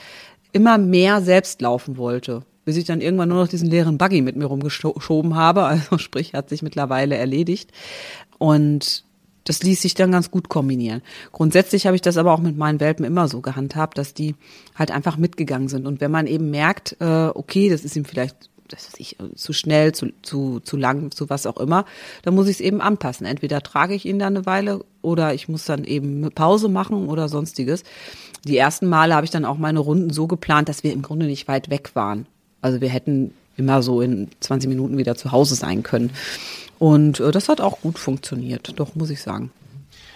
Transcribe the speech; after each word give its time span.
immer 0.53 0.77
mehr 0.77 1.21
selbst 1.21 1.61
laufen 1.61 1.97
wollte. 1.97 2.43
Bis 2.65 2.77
ich 2.77 2.85
dann 2.85 3.01
irgendwann 3.01 3.29
nur 3.29 3.39
noch 3.39 3.49
diesen 3.49 3.69
leeren 3.69 3.97
Buggy 3.97 4.21
mit 4.21 4.37
mir 4.37 4.45
rumgeschoben 4.45 5.35
habe. 5.35 5.63
Also 5.65 5.97
sprich, 5.97 6.33
hat 6.33 6.49
sich 6.49 6.61
mittlerweile 6.61 7.17
erledigt. 7.17 7.71
Und 8.39 9.03
das 9.43 9.61
ließ 9.61 9.81
sich 9.81 9.93
dann 9.93 10.13
ganz 10.13 10.31
gut 10.31 10.47
kombinieren. 10.47 11.01
Grundsätzlich 11.33 11.85
habe 11.85 11.97
ich 11.97 12.01
das 12.01 12.15
aber 12.15 12.31
auch 12.31 12.39
mit 12.39 12.57
meinen 12.57 12.79
Welpen 12.79 13.03
immer 13.03 13.27
so 13.27 13.41
gehandhabt, 13.41 13.97
dass 13.97 14.13
die 14.13 14.35
halt 14.73 14.91
einfach 14.91 15.17
mitgegangen 15.17 15.67
sind. 15.67 15.85
Und 15.85 15.99
wenn 15.99 16.11
man 16.11 16.27
eben 16.27 16.49
merkt, 16.49 16.95
äh, 17.01 17.27
okay, 17.33 17.69
das 17.69 17.83
ist 17.83 17.97
ihm 17.97 18.05
vielleicht 18.05 18.49
das 18.67 18.87
ist 18.87 18.99
ich, 18.99 19.17
zu 19.35 19.53
schnell, 19.53 19.93
zu, 19.93 20.11
zu, 20.21 20.59
zu 20.59 20.77
lang, 20.77 21.11
zu 21.11 21.29
was 21.29 21.45
auch 21.45 21.57
immer, 21.57 21.85
dann 22.23 22.35
muss 22.35 22.47
ich 22.47 22.55
es 22.55 22.61
eben 22.61 22.81
anpassen. 22.81 23.25
Entweder 23.25 23.61
trage 23.61 23.93
ich 23.93 24.05
ihn 24.05 24.19
dann 24.19 24.35
eine 24.35 24.45
Weile 24.45 24.83
oder 25.01 25.33
ich 25.33 25.47
muss 25.49 25.65
dann 25.65 25.83
eben 25.83 26.17
eine 26.17 26.31
Pause 26.31 26.69
machen 26.69 27.07
oder 27.07 27.29
sonstiges. 27.29 27.83
Die 28.45 28.57
ersten 28.57 28.87
Male 28.87 29.15
habe 29.15 29.25
ich 29.25 29.31
dann 29.31 29.45
auch 29.45 29.57
meine 29.57 29.79
Runden 29.79 30.11
so 30.11 30.27
geplant, 30.27 30.69
dass 30.69 30.83
wir 30.83 30.93
im 30.93 31.01
Grunde 31.01 31.25
nicht 31.25 31.47
weit 31.47 31.69
weg 31.69 31.91
waren. 31.95 32.25
Also 32.61 32.81
wir 32.81 32.89
hätten 32.89 33.33
immer 33.57 33.83
so 33.83 34.01
in 34.01 34.29
20 34.39 34.69
Minuten 34.69 34.97
wieder 34.97 35.15
zu 35.15 35.31
Hause 35.31 35.55
sein 35.55 35.83
können. 35.83 36.11
Und 36.79 37.19
äh, 37.19 37.31
das 37.31 37.49
hat 37.49 37.61
auch 37.61 37.81
gut 37.81 37.99
funktioniert, 37.99 38.73
doch 38.77 38.95
muss 38.95 39.09
ich 39.09 39.21
sagen. 39.21 39.51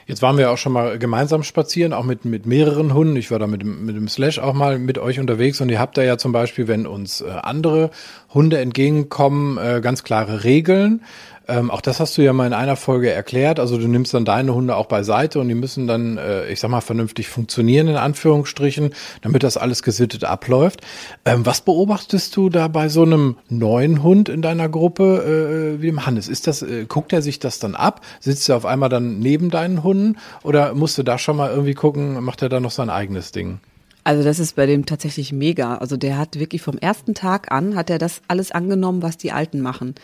Jetzt 0.08 0.22
waren 0.22 0.38
wir 0.38 0.52
auch 0.52 0.58
schon 0.58 0.72
mal 0.72 0.98
gemeinsam 0.98 1.43
spazieren, 1.43 1.91
auch 1.91 2.06
mit, 2.06 2.24
mit 2.24 2.46
mehreren 2.46 2.93
Hunden. 2.93 3.17
Ich 3.17 3.30
war 3.30 3.39
da 3.39 3.48
mit, 3.48 3.65
mit 3.65 3.93
dem 3.93 4.08
Slash 4.08 4.39
auch 4.39 4.54
mal 4.54 4.80
mit 4.80 4.98
euch 4.98 5.20
unterwegs 5.20 5.60
und 5.60 5.67
ihr 5.67 5.80
habt 5.80 5.98
da 5.98 6.02
ja 6.02 6.17
zum 6.17 6.32
Beispiel, 6.32 6.70
wenn 6.70 6.88
uns 6.88 7.20
äh, 7.20 7.30
andere 7.30 7.91
Hunde 8.34 8.60
entgegenkommen, 8.60 9.58
äh, 9.58 9.82
ganz 9.82 10.06
klare 10.06 10.46
Regeln. 10.46 11.02
Ähm, 11.47 11.71
auch 11.71 11.81
das 11.81 11.99
hast 11.99 12.17
du 12.17 12.21
ja 12.21 12.33
mal 12.33 12.45
in 12.47 12.53
einer 12.53 12.75
Folge 12.75 13.12
erklärt. 13.12 13.60
Also 13.60 13.77
du 13.77 13.88
nimmst 13.88 14.13
dann 14.13 14.25
deine 14.25 14.53
Hunde 14.53 14.75
auch 14.75 14.88
beiseite 14.88 15.39
und 15.39 15.47
die 15.47 15.55
müssen 15.55 15.88
dann, 15.88 16.17
äh, 16.17 16.49
ich 16.49 16.60
sag 16.60 16.69
mal, 16.69 16.81
vernünftig 16.81 17.29
funktionieren 17.29 17.88
in 17.88 17.95
Anführungsstrichen, 17.95 18.93
damit 19.21 19.43
das 19.43 19.55
alles 19.55 19.81
gesittet 19.81 20.25
abläuft. 20.25 20.81
Ähm, 21.25 21.45
was 21.45 21.62
beobachtest 21.62 22.36
du 22.36 22.49
da 22.49 22.67
bei 22.67 22.89
so 22.89 23.03
einem 23.03 23.38
neuen 23.49 24.03
Hund 24.03 24.27
in 24.29 24.41
deiner 24.41 24.67
Gruppe 24.67 25.77
äh, 25.77 25.81
wie 25.81 25.88
dem 25.88 26.05
Hannes? 26.05 26.27
Ist 26.27 26.47
das, 26.47 26.62
äh, 26.62 26.86
guckt 26.86 27.13
er 27.13 27.21
sich 27.21 27.39
das 27.39 27.60
dann 27.60 27.75
ab? 27.75 28.01
Sitzt 28.19 28.49
er 28.49 28.57
auf 28.57 28.65
einmal 28.65 28.89
dann 28.89 29.19
neben 29.19 29.49
deinen 29.49 29.83
Hunden 29.83 30.17
oder 30.43 30.73
musst 30.73 30.97
du 30.97 31.03
da 31.03 31.17
schon 31.17 31.38
mal 31.38 31.49
irgendwie 31.49 31.73
gucken, 31.75 32.23
macht 32.23 32.41
er 32.41 32.49
da 32.49 32.60
noch 32.60 32.71
sein 32.71 32.89
eigenes 32.89 33.31
Ding? 33.31 33.60
Also 34.08 34.24
das 34.24 34.39
ist 34.39 34.56
bei 34.56 34.65
dem 34.65 34.86
tatsächlich 34.86 35.34
mega. 35.34 35.80
Also 35.80 35.98
der 35.98 36.17
hat 36.17 36.39
wirklich 36.39 36.62
vom 36.62 36.78
ersten 36.78 37.13
Tag 37.13 37.52
an, 37.52 37.76
hat 37.76 37.89
er 37.89 37.98
das 37.98 38.22
alles 38.30 38.54
angenommen, 38.54 39.02
was 39.02 39.17
die 39.17 39.34
Alten 39.34 39.60
machen. 39.60 39.96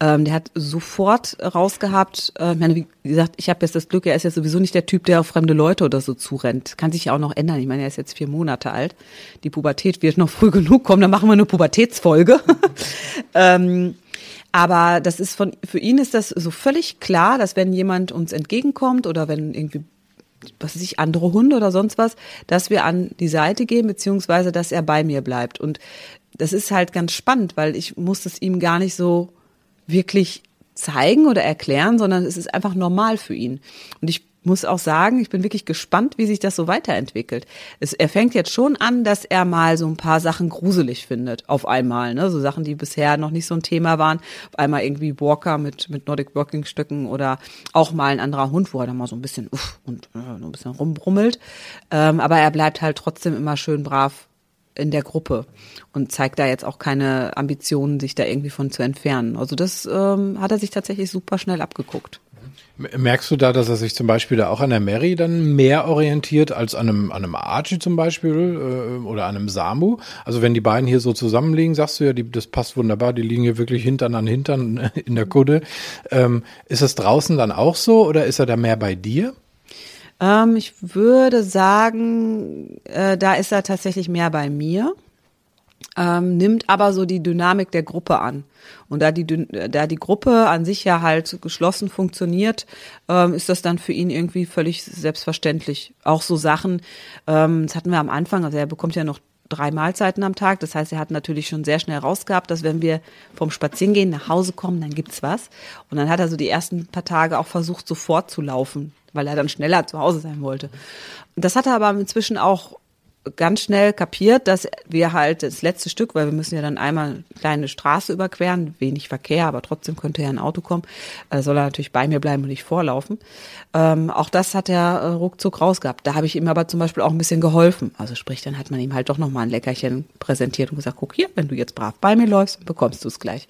Ähm, 0.00 0.24
der 0.24 0.32
hat 0.32 0.50
sofort 0.54 1.36
rausgehabt, 1.38 2.32
äh, 2.38 2.54
wie 2.58 2.86
gesagt, 3.02 3.34
ich 3.36 3.50
habe 3.50 3.58
jetzt 3.60 3.74
das 3.74 3.90
Glück, 3.90 4.06
er 4.06 4.14
ist 4.14 4.22
jetzt 4.22 4.36
sowieso 4.36 4.58
nicht 4.58 4.74
der 4.74 4.86
Typ, 4.86 5.04
der 5.04 5.20
auf 5.20 5.26
fremde 5.26 5.52
Leute 5.52 5.84
oder 5.84 6.00
so 6.00 6.14
zurennt. 6.14 6.78
Kann 6.78 6.92
sich 6.92 7.04
ja 7.04 7.14
auch 7.14 7.18
noch 7.18 7.36
ändern. 7.36 7.60
Ich 7.60 7.66
meine, 7.66 7.82
er 7.82 7.88
ist 7.88 7.98
jetzt 7.98 8.16
vier 8.16 8.26
Monate 8.26 8.70
alt. 8.70 8.96
Die 9.44 9.50
Pubertät 9.50 10.00
wird 10.00 10.16
noch 10.16 10.30
früh 10.30 10.50
genug 10.50 10.82
kommen, 10.82 11.02
dann 11.02 11.10
machen 11.10 11.28
wir 11.28 11.34
eine 11.34 11.44
Pubertätsfolge. 11.44 12.40
ähm, 13.34 13.96
aber 14.50 15.02
das 15.02 15.20
ist 15.20 15.34
von, 15.34 15.52
für 15.62 15.78
ihn 15.78 15.98
ist 15.98 16.14
das 16.14 16.30
so 16.30 16.50
völlig 16.50 17.00
klar, 17.00 17.36
dass 17.36 17.54
wenn 17.54 17.74
jemand 17.74 18.12
uns 18.12 18.32
entgegenkommt 18.32 19.06
oder 19.06 19.28
wenn 19.28 19.52
irgendwie 19.52 19.84
was 20.60 20.76
weiß 20.76 20.82
ich, 20.82 20.98
andere 20.98 21.32
Hunde 21.32 21.56
oder 21.56 21.70
sonst 21.70 21.98
was, 21.98 22.16
dass 22.46 22.70
wir 22.70 22.84
an 22.84 23.10
die 23.20 23.28
Seite 23.28 23.66
gehen, 23.66 23.86
beziehungsweise 23.86 24.52
dass 24.52 24.72
er 24.72 24.82
bei 24.82 25.04
mir 25.04 25.20
bleibt. 25.20 25.60
Und 25.60 25.78
das 26.36 26.52
ist 26.52 26.70
halt 26.70 26.92
ganz 26.92 27.12
spannend, 27.12 27.56
weil 27.56 27.76
ich 27.76 27.96
muss 27.96 28.26
es 28.26 28.40
ihm 28.40 28.58
gar 28.58 28.78
nicht 28.78 28.94
so 28.94 29.32
wirklich 29.86 30.42
zeigen 30.74 31.26
oder 31.26 31.42
erklären, 31.42 31.98
sondern 31.98 32.24
es 32.24 32.36
ist 32.36 32.52
einfach 32.52 32.74
normal 32.74 33.18
für 33.18 33.34
ihn. 33.34 33.60
Und 34.00 34.08
ich 34.08 34.31
muss 34.44 34.64
auch 34.64 34.78
sagen, 34.78 35.20
ich 35.20 35.30
bin 35.30 35.42
wirklich 35.42 35.64
gespannt, 35.64 36.18
wie 36.18 36.26
sich 36.26 36.38
das 36.38 36.56
so 36.56 36.66
weiterentwickelt. 36.66 37.46
Es, 37.80 37.92
er 37.92 38.08
fängt 38.08 38.34
jetzt 38.34 38.52
schon 38.52 38.76
an, 38.76 39.04
dass 39.04 39.24
er 39.24 39.44
mal 39.44 39.76
so 39.76 39.86
ein 39.86 39.96
paar 39.96 40.20
Sachen 40.20 40.48
gruselig 40.48 41.06
findet, 41.06 41.48
auf 41.48 41.66
einmal, 41.66 42.14
ne? 42.14 42.30
So 42.30 42.40
Sachen, 42.40 42.64
die 42.64 42.74
bisher 42.74 43.16
noch 43.16 43.30
nicht 43.30 43.46
so 43.46 43.54
ein 43.54 43.62
Thema 43.62 43.98
waren. 43.98 44.18
Auf 44.18 44.58
einmal 44.58 44.82
irgendwie 44.82 45.20
Walker 45.20 45.58
mit, 45.58 45.88
mit 45.88 46.06
Nordic 46.06 46.34
Walking 46.34 46.64
Stücken 46.64 47.06
oder 47.06 47.38
auch 47.72 47.92
mal 47.92 48.12
ein 48.12 48.20
anderer 48.20 48.50
Hund, 48.50 48.74
wo 48.74 48.80
er 48.80 48.86
dann 48.86 48.96
mal 48.96 49.06
so 49.06 49.16
ein 49.16 49.22
bisschen, 49.22 49.48
uff, 49.50 49.78
und 49.84 50.08
äh, 50.14 50.18
ein 50.18 50.52
bisschen 50.52 50.72
rumbrummelt. 50.72 51.38
Ähm, 51.90 52.20
aber 52.20 52.38
er 52.38 52.50
bleibt 52.50 52.82
halt 52.82 52.96
trotzdem 52.96 53.36
immer 53.36 53.56
schön 53.56 53.82
brav 53.82 54.26
in 54.74 54.90
der 54.90 55.02
Gruppe 55.02 55.46
und 55.92 56.12
zeigt 56.12 56.38
da 56.38 56.46
jetzt 56.46 56.64
auch 56.64 56.78
keine 56.78 57.36
Ambitionen, 57.36 58.00
sich 58.00 58.14
da 58.14 58.24
irgendwie 58.24 58.50
von 58.50 58.70
zu 58.70 58.82
entfernen. 58.82 59.36
Also 59.36 59.54
das 59.54 59.86
ähm, 59.86 60.40
hat 60.40 60.50
er 60.50 60.58
sich 60.58 60.70
tatsächlich 60.70 61.10
super 61.10 61.38
schnell 61.38 61.60
abgeguckt. 61.60 62.20
Merkst 62.76 63.30
du 63.30 63.36
da, 63.36 63.52
dass 63.52 63.68
er 63.68 63.76
sich 63.76 63.94
zum 63.94 64.06
Beispiel 64.06 64.38
da 64.38 64.48
auch 64.48 64.60
an 64.60 64.70
der 64.70 64.80
Mary 64.80 65.14
dann 65.14 65.54
mehr 65.54 65.86
orientiert 65.86 66.52
als 66.52 66.74
an 66.74 66.88
einem, 66.88 67.12
an 67.12 67.24
einem 67.24 67.34
Archie 67.34 67.78
zum 67.78 67.96
Beispiel 67.96 68.32
äh, 68.32 69.06
oder 69.06 69.26
an 69.26 69.36
einem 69.36 69.48
Samu? 69.48 69.98
Also 70.24 70.42
wenn 70.42 70.54
die 70.54 70.60
beiden 70.60 70.88
hier 70.88 71.00
so 71.00 71.12
zusammenliegen, 71.12 71.74
sagst 71.74 72.00
du 72.00 72.04
ja, 72.04 72.12
die, 72.12 72.30
das 72.30 72.46
passt 72.46 72.76
wunderbar, 72.76 73.12
die 73.12 73.22
liegen 73.22 73.42
hier 73.42 73.58
wirklich 73.58 73.82
Hintern 73.82 74.14
an 74.14 74.26
Hintern 74.26 74.90
in 75.04 75.14
der 75.14 75.26
Kudde. 75.26 75.60
Ähm, 76.10 76.44
ist 76.66 76.82
das 76.82 76.94
draußen 76.94 77.36
dann 77.36 77.52
auch 77.52 77.76
so 77.76 78.06
oder 78.06 78.24
ist 78.26 78.38
er 78.38 78.46
da 78.46 78.56
mehr 78.56 78.76
bei 78.76 78.94
dir? 78.94 79.34
Ähm, 80.20 80.56
ich 80.56 80.72
würde 80.80 81.42
sagen, 81.42 82.80
äh, 82.84 83.18
da 83.18 83.34
ist 83.34 83.52
er 83.52 83.62
tatsächlich 83.62 84.08
mehr 84.08 84.30
bei 84.30 84.48
mir 84.48 84.94
ähm, 85.96 86.36
nimmt 86.36 86.68
aber 86.68 86.92
so 86.92 87.04
die 87.04 87.22
Dynamik 87.22 87.70
der 87.70 87.82
Gruppe 87.82 88.18
an. 88.20 88.44
Und 88.88 89.00
da 89.00 89.12
die, 89.12 89.26
da 89.26 89.86
die 89.86 89.96
Gruppe 89.96 90.48
an 90.48 90.64
sich 90.64 90.84
ja 90.84 91.00
halt 91.00 91.38
geschlossen 91.40 91.88
funktioniert, 91.88 92.66
ähm, 93.08 93.34
ist 93.34 93.48
das 93.48 93.62
dann 93.62 93.78
für 93.78 93.92
ihn 93.92 94.10
irgendwie 94.10 94.46
völlig 94.46 94.84
selbstverständlich. 94.84 95.94
Auch 96.04 96.22
so 96.22 96.36
Sachen, 96.36 96.82
ähm, 97.26 97.66
das 97.66 97.76
hatten 97.76 97.90
wir 97.90 97.98
am 97.98 98.10
Anfang, 98.10 98.44
also 98.44 98.56
er 98.56 98.66
bekommt 98.66 98.94
ja 98.94 99.04
noch 99.04 99.18
drei 99.52 99.70
Mahlzeiten 99.70 100.22
am 100.22 100.34
Tag. 100.34 100.60
Das 100.60 100.74
heißt, 100.74 100.92
er 100.92 100.98
hat 100.98 101.10
natürlich 101.10 101.48
schon 101.48 101.64
sehr 101.64 101.78
schnell 101.78 101.98
rausgehabt, 101.98 102.50
dass 102.50 102.62
wenn 102.62 102.80
wir 102.80 103.00
vom 103.34 103.50
Spazierengehen 103.50 104.10
nach 104.10 104.28
Hause 104.28 104.52
kommen, 104.52 104.80
dann 104.80 104.94
gibt's 104.94 105.22
was. 105.22 105.50
Und 105.90 105.98
dann 105.98 106.08
hat 106.08 106.20
er 106.20 106.28
so 106.28 106.36
die 106.36 106.48
ersten 106.48 106.86
paar 106.86 107.04
Tage 107.04 107.38
auch 107.38 107.46
versucht, 107.46 107.86
sofort 107.86 108.30
zu 108.30 108.40
laufen, 108.40 108.94
weil 109.12 109.26
er 109.26 109.36
dann 109.36 109.48
schneller 109.48 109.86
zu 109.86 109.98
Hause 109.98 110.20
sein 110.20 110.40
wollte. 110.40 110.70
Das 111.36 111.56
hat 111.56 111.66
er 111.66 111.74
aber 111.74 111.90
inzwischen 111.90 112.38
auch 112.38 112.78
ganz 113.36 113.60
schnell 113.60 113.92
kapiert, 113.92 114.48
dass 114.48 114.66
wir 114.88 115.12
halt 115.12 115.42
das 115.42 115.62
letzte 115.62 115.88
Stück, 115.88 116.14
weil 116.14 116.26
wir 116.26 116.32
müssen 116.32 116.56
ja 116.56 116.62
dann 116.62 116.76
einmal 116.76 117.08
eine 117.08 117.24
kleine 117.38 117.68
Straße 117.68 118.12
überqueren, 118.12 118.74
wenig 118.80 119.08
Verkehr, 119.08 119.46
aber 119.46 119.62
trotzdem 119.62 119.96
könnte 119.96 120.22
ja 120.22 120.28
ein 120.28 120.40
Auto 120.40 120.60
kommen, 120.60 120.82
äh, 121.30 121.40
soll 121.40 121.56
er 121.56 121.64
natürlich 121.64 121.92
bei 121.92 122.08
mir 122.08 122.20
bleiben 122.20 122.42
und 122.42 122.48
nicht 122.48 122.64
vorlaufen. 122.64 123.18
Ähm, 123.74 124.10
auch 124.10 124.28
das 124.28 124.54
hat 124.54 124.68
er 124.68 125.00
äh, 125.00 125.06
ruckzuck 125.08 125.60
rausgehabt. 125.60 126.06
Da 126.06 126.14
habe 126.14 126.26
ich 126.26 126.34
ihm 126.34 126.48
aber 126.48 126.66
zum 126.66 126.80
Beispiel 126.80 127.02
auch 127.02 127.12
ein 127.12 127.18
bisschen 127.18 127.40
geholfen. 127.40 127.94
Also 127.96 128.16
sprich, 128.16 128.42
dann 128.42 128.58
hat 128.58 128.70
man 128.70 128.80
ihm 128.80 128.92
halt 128.92 129.08
doch 129.08 129.18
nochmal 129.18 129.44
ein 129.44 129.50
Leckerchen 129.50 130.04
präsentiert 130.18 130.70
und 130.70 130.76
gesagt, 130.76 130.96
guck 130.98 131.14
hier, 131.14 131.28
wenn 131.36 131.48
du 131.48 131.54
jetzt 131.54 131.76
brav 131.76 131.94
bei 132.00 132.16
mir 132.16 132.26
läufst, 132.26 132.64
bekommst 132.64 133.04
du 133.04 133.08
es 133.08 133.20
gleich. 133.20 133.46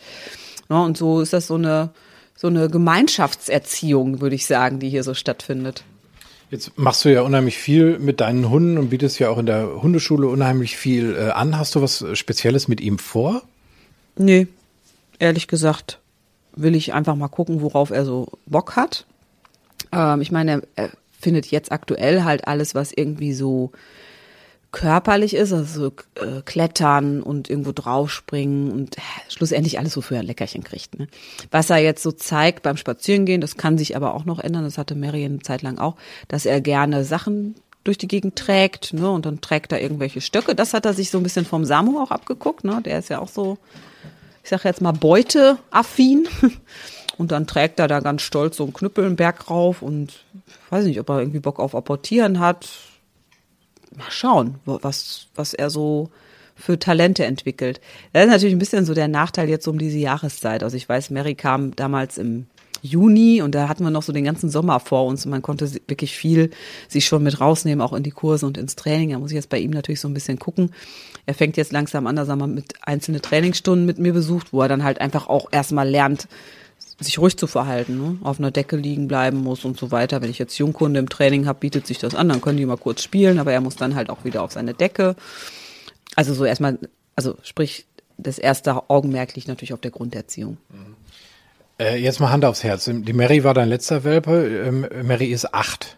Ja, 0.69 0.81
und 0.81 0.99
so 0.99 1.23
ist 1.23 1.33
das 1.33 1.47
so 1.47 1.55
eine, 1.55 1.91
so 2.37 2.49
eine 2.49 2.69
Gemeinschaftserziehung, 2.69 4.21
würde 4.21 4.35
ich 4.35 4.47
sagen, 4.47 4.81
die 4.81 4.91
hier 4.91 5.03
so 5.03 5.15
stattfindet. 5.15 5.85
Jetzt 6.53 6.77
machst 6.77 7.03
du 7.07 7.09
ja 7.09 7.23
unheimlich 7.23 7.57
viel 7.57 7.99
mit 7.99 8.21
deinen 8.21 8.51
Hunden 8.51 8.77
und 8.77 8.91
bietest 8.91 9.19
ja 9.19 9.31
auch 9.31 9.39
in 9.39 9.47
der 9.47 9.83
Hundeschule 9.83 10.27
unheimlich 10.27 10.77
viel 10.77 11.17
äh, 11.17 11.31
an. 11.31 11.57
Hast 11.57 11.75
du 11.75 11.81
was 11.81 12.05
Spezielles 12.13 12.69
mit 12.69 12.83
ihm 12.83 12.99
vor? 12.99 13.41
Nee, 14.17 14.47
ehrlich 15.19 15.49
gesagt 15.49 15.99
will 16.55 16.75
ich 16.75 16.93
einfach 16.93 17.17
mal 17.17 17.29
gucken, 17.29 17.63
worauf 17.63 17.89
er 17.89 18.05
so 18.05 18.29
Bock 18.45 18.77
hat. 18.77 19.07
Ähm, 19.93 20.21
ich 20.21 20.31
meine, 20.31 20.63
er 20.77 20.91
findet 21.19 21.47
jetzt 21.47 21.73
aktuell 21.73 22.25
halt 22.25 22.47
alles, 22.47 22.75
was 22.75 22.93
irgendwie 22.93 23.33
so 23.33 23.73
körperlich 24.73 25.35
ist, 25.35 25.53
also 25.53 25.93
äh, 26.15 26.41
klettern 26.45 27.23
und 27.23 27.49
irgendwo 27.51 27.73
draufspringen 27.73 28.73
und 28.73 28.97
äh, 28.97 29.03
schlussendlich 29.29 29.79
alles, 29.79 29.97
wofür 29.97 30.17
er 30.17 30.23
ein 30.23 30.27
Leckerchen 30.27 30.65
kriegt. 30.65 30.99
Ne? 30.99 31.09
Was 31.51 31.69
er 31.71 31.79
jetzt 31.79 32.03
so 32.03 32.11
zeigt 32.11 32.63
beim 32.63 32.79
Spazierengehen, 32.79 33.43
das 33.43 33.59
kann 33.59 33.77
sich 33.77 33.95
aber 33.97 34.15
auch 34.15 34.25
noch 34.25 34.39
ändern, 34.39 34.65
das 34.65 34.79
hatte 34.79 34.95
Mary 34.95 35.25
eine 35.25 35.41
Zeit 35.41 35.63
lang 35.63 35.79
auch, 35.79 35.97
dass 36.29 36.47
er 36.47 36.63
gerne 36.63 37.05
Sachen 37.05 37.55
durch 37.85 37.99
die 37.99 38.09
Gegend 38.09 38.37
trägt, 38.37 38.95
ne, 38.95 39.11
und 39.11 39.27
dann 39.27 39.41
trägt 39.41 39.73
er 39.73 39.83
irgendwelche 39.83 40.21
Stöcke. 40.21 40.55
Das 40.55 40.73
hat 40.73 40.87
er 40.87 40.95
sich 40.95 41.11
so 41.11 41.19
ein 41.19 41.25
bisschen 41.25 41.45
vom 41.45 41.65
Samu 41.65 42.01
auch 42.01 42.13
abgeguckt, 42.13 42.63
ne? 42.63 42.81
Der 42.85 43.01
ist 43.01 43.11
ja 43.11 43.19
auch 43.19 43.29
so, 43.29 43.59
ich 44.45 44.51
sag 44.51 44.65
jetzt 44.65 44.81
mal 44.81 44.93
Beuteaffin. 44.93 46.29
Und 47.19 47.31
dann 47.31 47.47
trägt 47.47 47.79
er 47.79 47.89
da 47.89 48.01
ganz 48.01 48.23
stolz 48.23 48.57
so 48.57 48.65
einen 48.65 48.73
Knüppel 48.73 49.05
einen 49.05 49.17
Berg 49.17 49.51
rauf 49.51 49.83
und 49.83 50.25
weiß 50.71 50.87
nicht, 50.87 50.99
ob 50.99 51.11
er 51.11 51.21
irgendwie 51.21 51.41
Bock 51.41 51.61
auf 51.61 51.75
Apportieren 51.75 52.41
hat 52.41 52.67
mal 53.97 54.11
schauen, 54.11 54.57
was, 54.65 55.27
was 55.35 55.55
er 55.55 55.71
so 55.71 56.11
für 56.55 56.79
Talente 56.79 57.25
entwickelt. 57.25 57.81
Das 58.13 58.25
ist 58.25 58.31
natürlich 58.31 58.55
ein 58.55 58.59
bisschen 58.59 58.85
so 58.85 58.95
der 58.95 59.09
Nachteil 59.09 59.49
jetzt 59.49 59.67
um 59.67 59.79
diese 59.79 59.99
Jahreszeit. 59.99 60.63
Also 60.63 60.77
ich 60.77 60.89
weiß, 60.89 61.11
Mary 61.11 61.35
kam 61.35 61.75
damals 61.75 62.19
im 62.19 62.47
Juni 62.83 63.43
und 63.43 63.55
da 63.55 63.69
hatten 63.69 63.85
wir 63.85 63.91
noch 63.91 64.03
so 64.03 64.13
den 64.13 64.25
ganzen 64.25 64.51
Sommer 64.51 64.81
vor 64.81 65.07
uns 65.07 65.25
und 65.25 65.31
man 65.31 65.41
konnte 65.41 65.71
wirklich 65.87 66.17
viel 66.17 66.51
sich 66.89 67.07
schon 67.07 67.23
mit 67.23 67.41
rausnehmen, 67.41 67.81
auch 67.81 67.93
in 67.93 68.03
die 68.03 68.11
Kurse 68.11 68.45
und 68.45 68.59
ins 68.59 68.75
Training. 68.75 69.11
Da 69.11 69.19
muss 69.19 69.31
ich 69.31 69.37
jetzt 69.37 69.49
bei 69.49 69.59
ihm 69.59 69.71
natürlich 69.71 70.01
so 70.01 70.09
ein 70.09 70.15
bisschen 70.15 70.39
gucken. 70.39 70.73
Er 71.25 71.35
fängt 71.35 71.57
jetzt 71.57 71.73
langsam 71.73 72.09
an, 72.09 72.17
dass 72.17 72.29
er 72.29 72.37
mal 72.37 72.49
mit 72.49 72.75
einzelne 72.83 73.21
Trainingsstunden 73.21 73.87
mit 73.87 73.99
mir 73.99 74.13
besucht, 74.13 74.53
wo 74.53 74.61
er 74.63 74.69
dann 74.69 74.83
halt 74.83 75.01
einfach 75.01 75.29
auch 75.29 75.47
erstmal 75.53 75.89
lernt, 75.89 76.27
sich 77.03 77.19
ruhig 77.19 77.37
zu 77.37 77.47
verhalten, 77.47 77.99
ne? 77.99 78.19
auf 78.23 78.39
einer 78.39 78.51
Decke 78.51 78.77
liegen 78.77 79.09
bleiben 79.09 79.39
muss 79.39 79.65
und 79.65 79.79
so 79.79 79.91
weiter. 79.91 80.23
Wenn 80.23 80.31
ich 80.31 80.39
jetzt 80.39 80.59
Jungkunde 80.59 81.01
im 81.01 81.09
Training 81.09 81.47
habe, 81.47 81.61
bietet 81.61 81.87
sich 81.87 81.99
das 81.99 82.15
an, 82.15 82.29
dann 82.29 82.41
können 82.41 82.59
die 82.59 82.67
mal 82.67 82.77
kurz 82.77 83.03
spielen, 83.03 83.39
aber 83.39 83.53
er 83.53 83.61
muss 83.61 83.77
dann 83.77 83.95
halt 83.95 84.11
auch 84.11 84.25
wieder 84.25 84.43
auf 84.43 84.53
seine 84.53 84.75
Decke. 84.75 85.17
Also 86.17 86.35
so 86.35 86.45
erstmal, 86.45 86.79
also 87.17 87.37
sprich, 87.43 87.87
das 88.19 88.39
erste 88.39 88.89
Augenmerk 88.91 89.35
liegt 89.35 89.49
natürlich 89.49 89.73
auf 89.73 89.81
der 89.81 89.91
Grunderziehung. 89.91 90.59
Äh, 91.79 91.97
jetzt 91.97 92.21
mal 92.21 92.31
Hand 92.31 92.45
aufs 92.45 92.63
Herz. 92.63 92.85
Die 92.85 93.13
Mary 93.13 93.45
war 93.45 93.55
dein 93.55 93.69
letzter 93.69 94.05
Welpe. 94.05 94.65
Ähm, 94.67 94.87
Mary 95.07 95.27
ist 95.27 95.53
acht. 95.55 95.97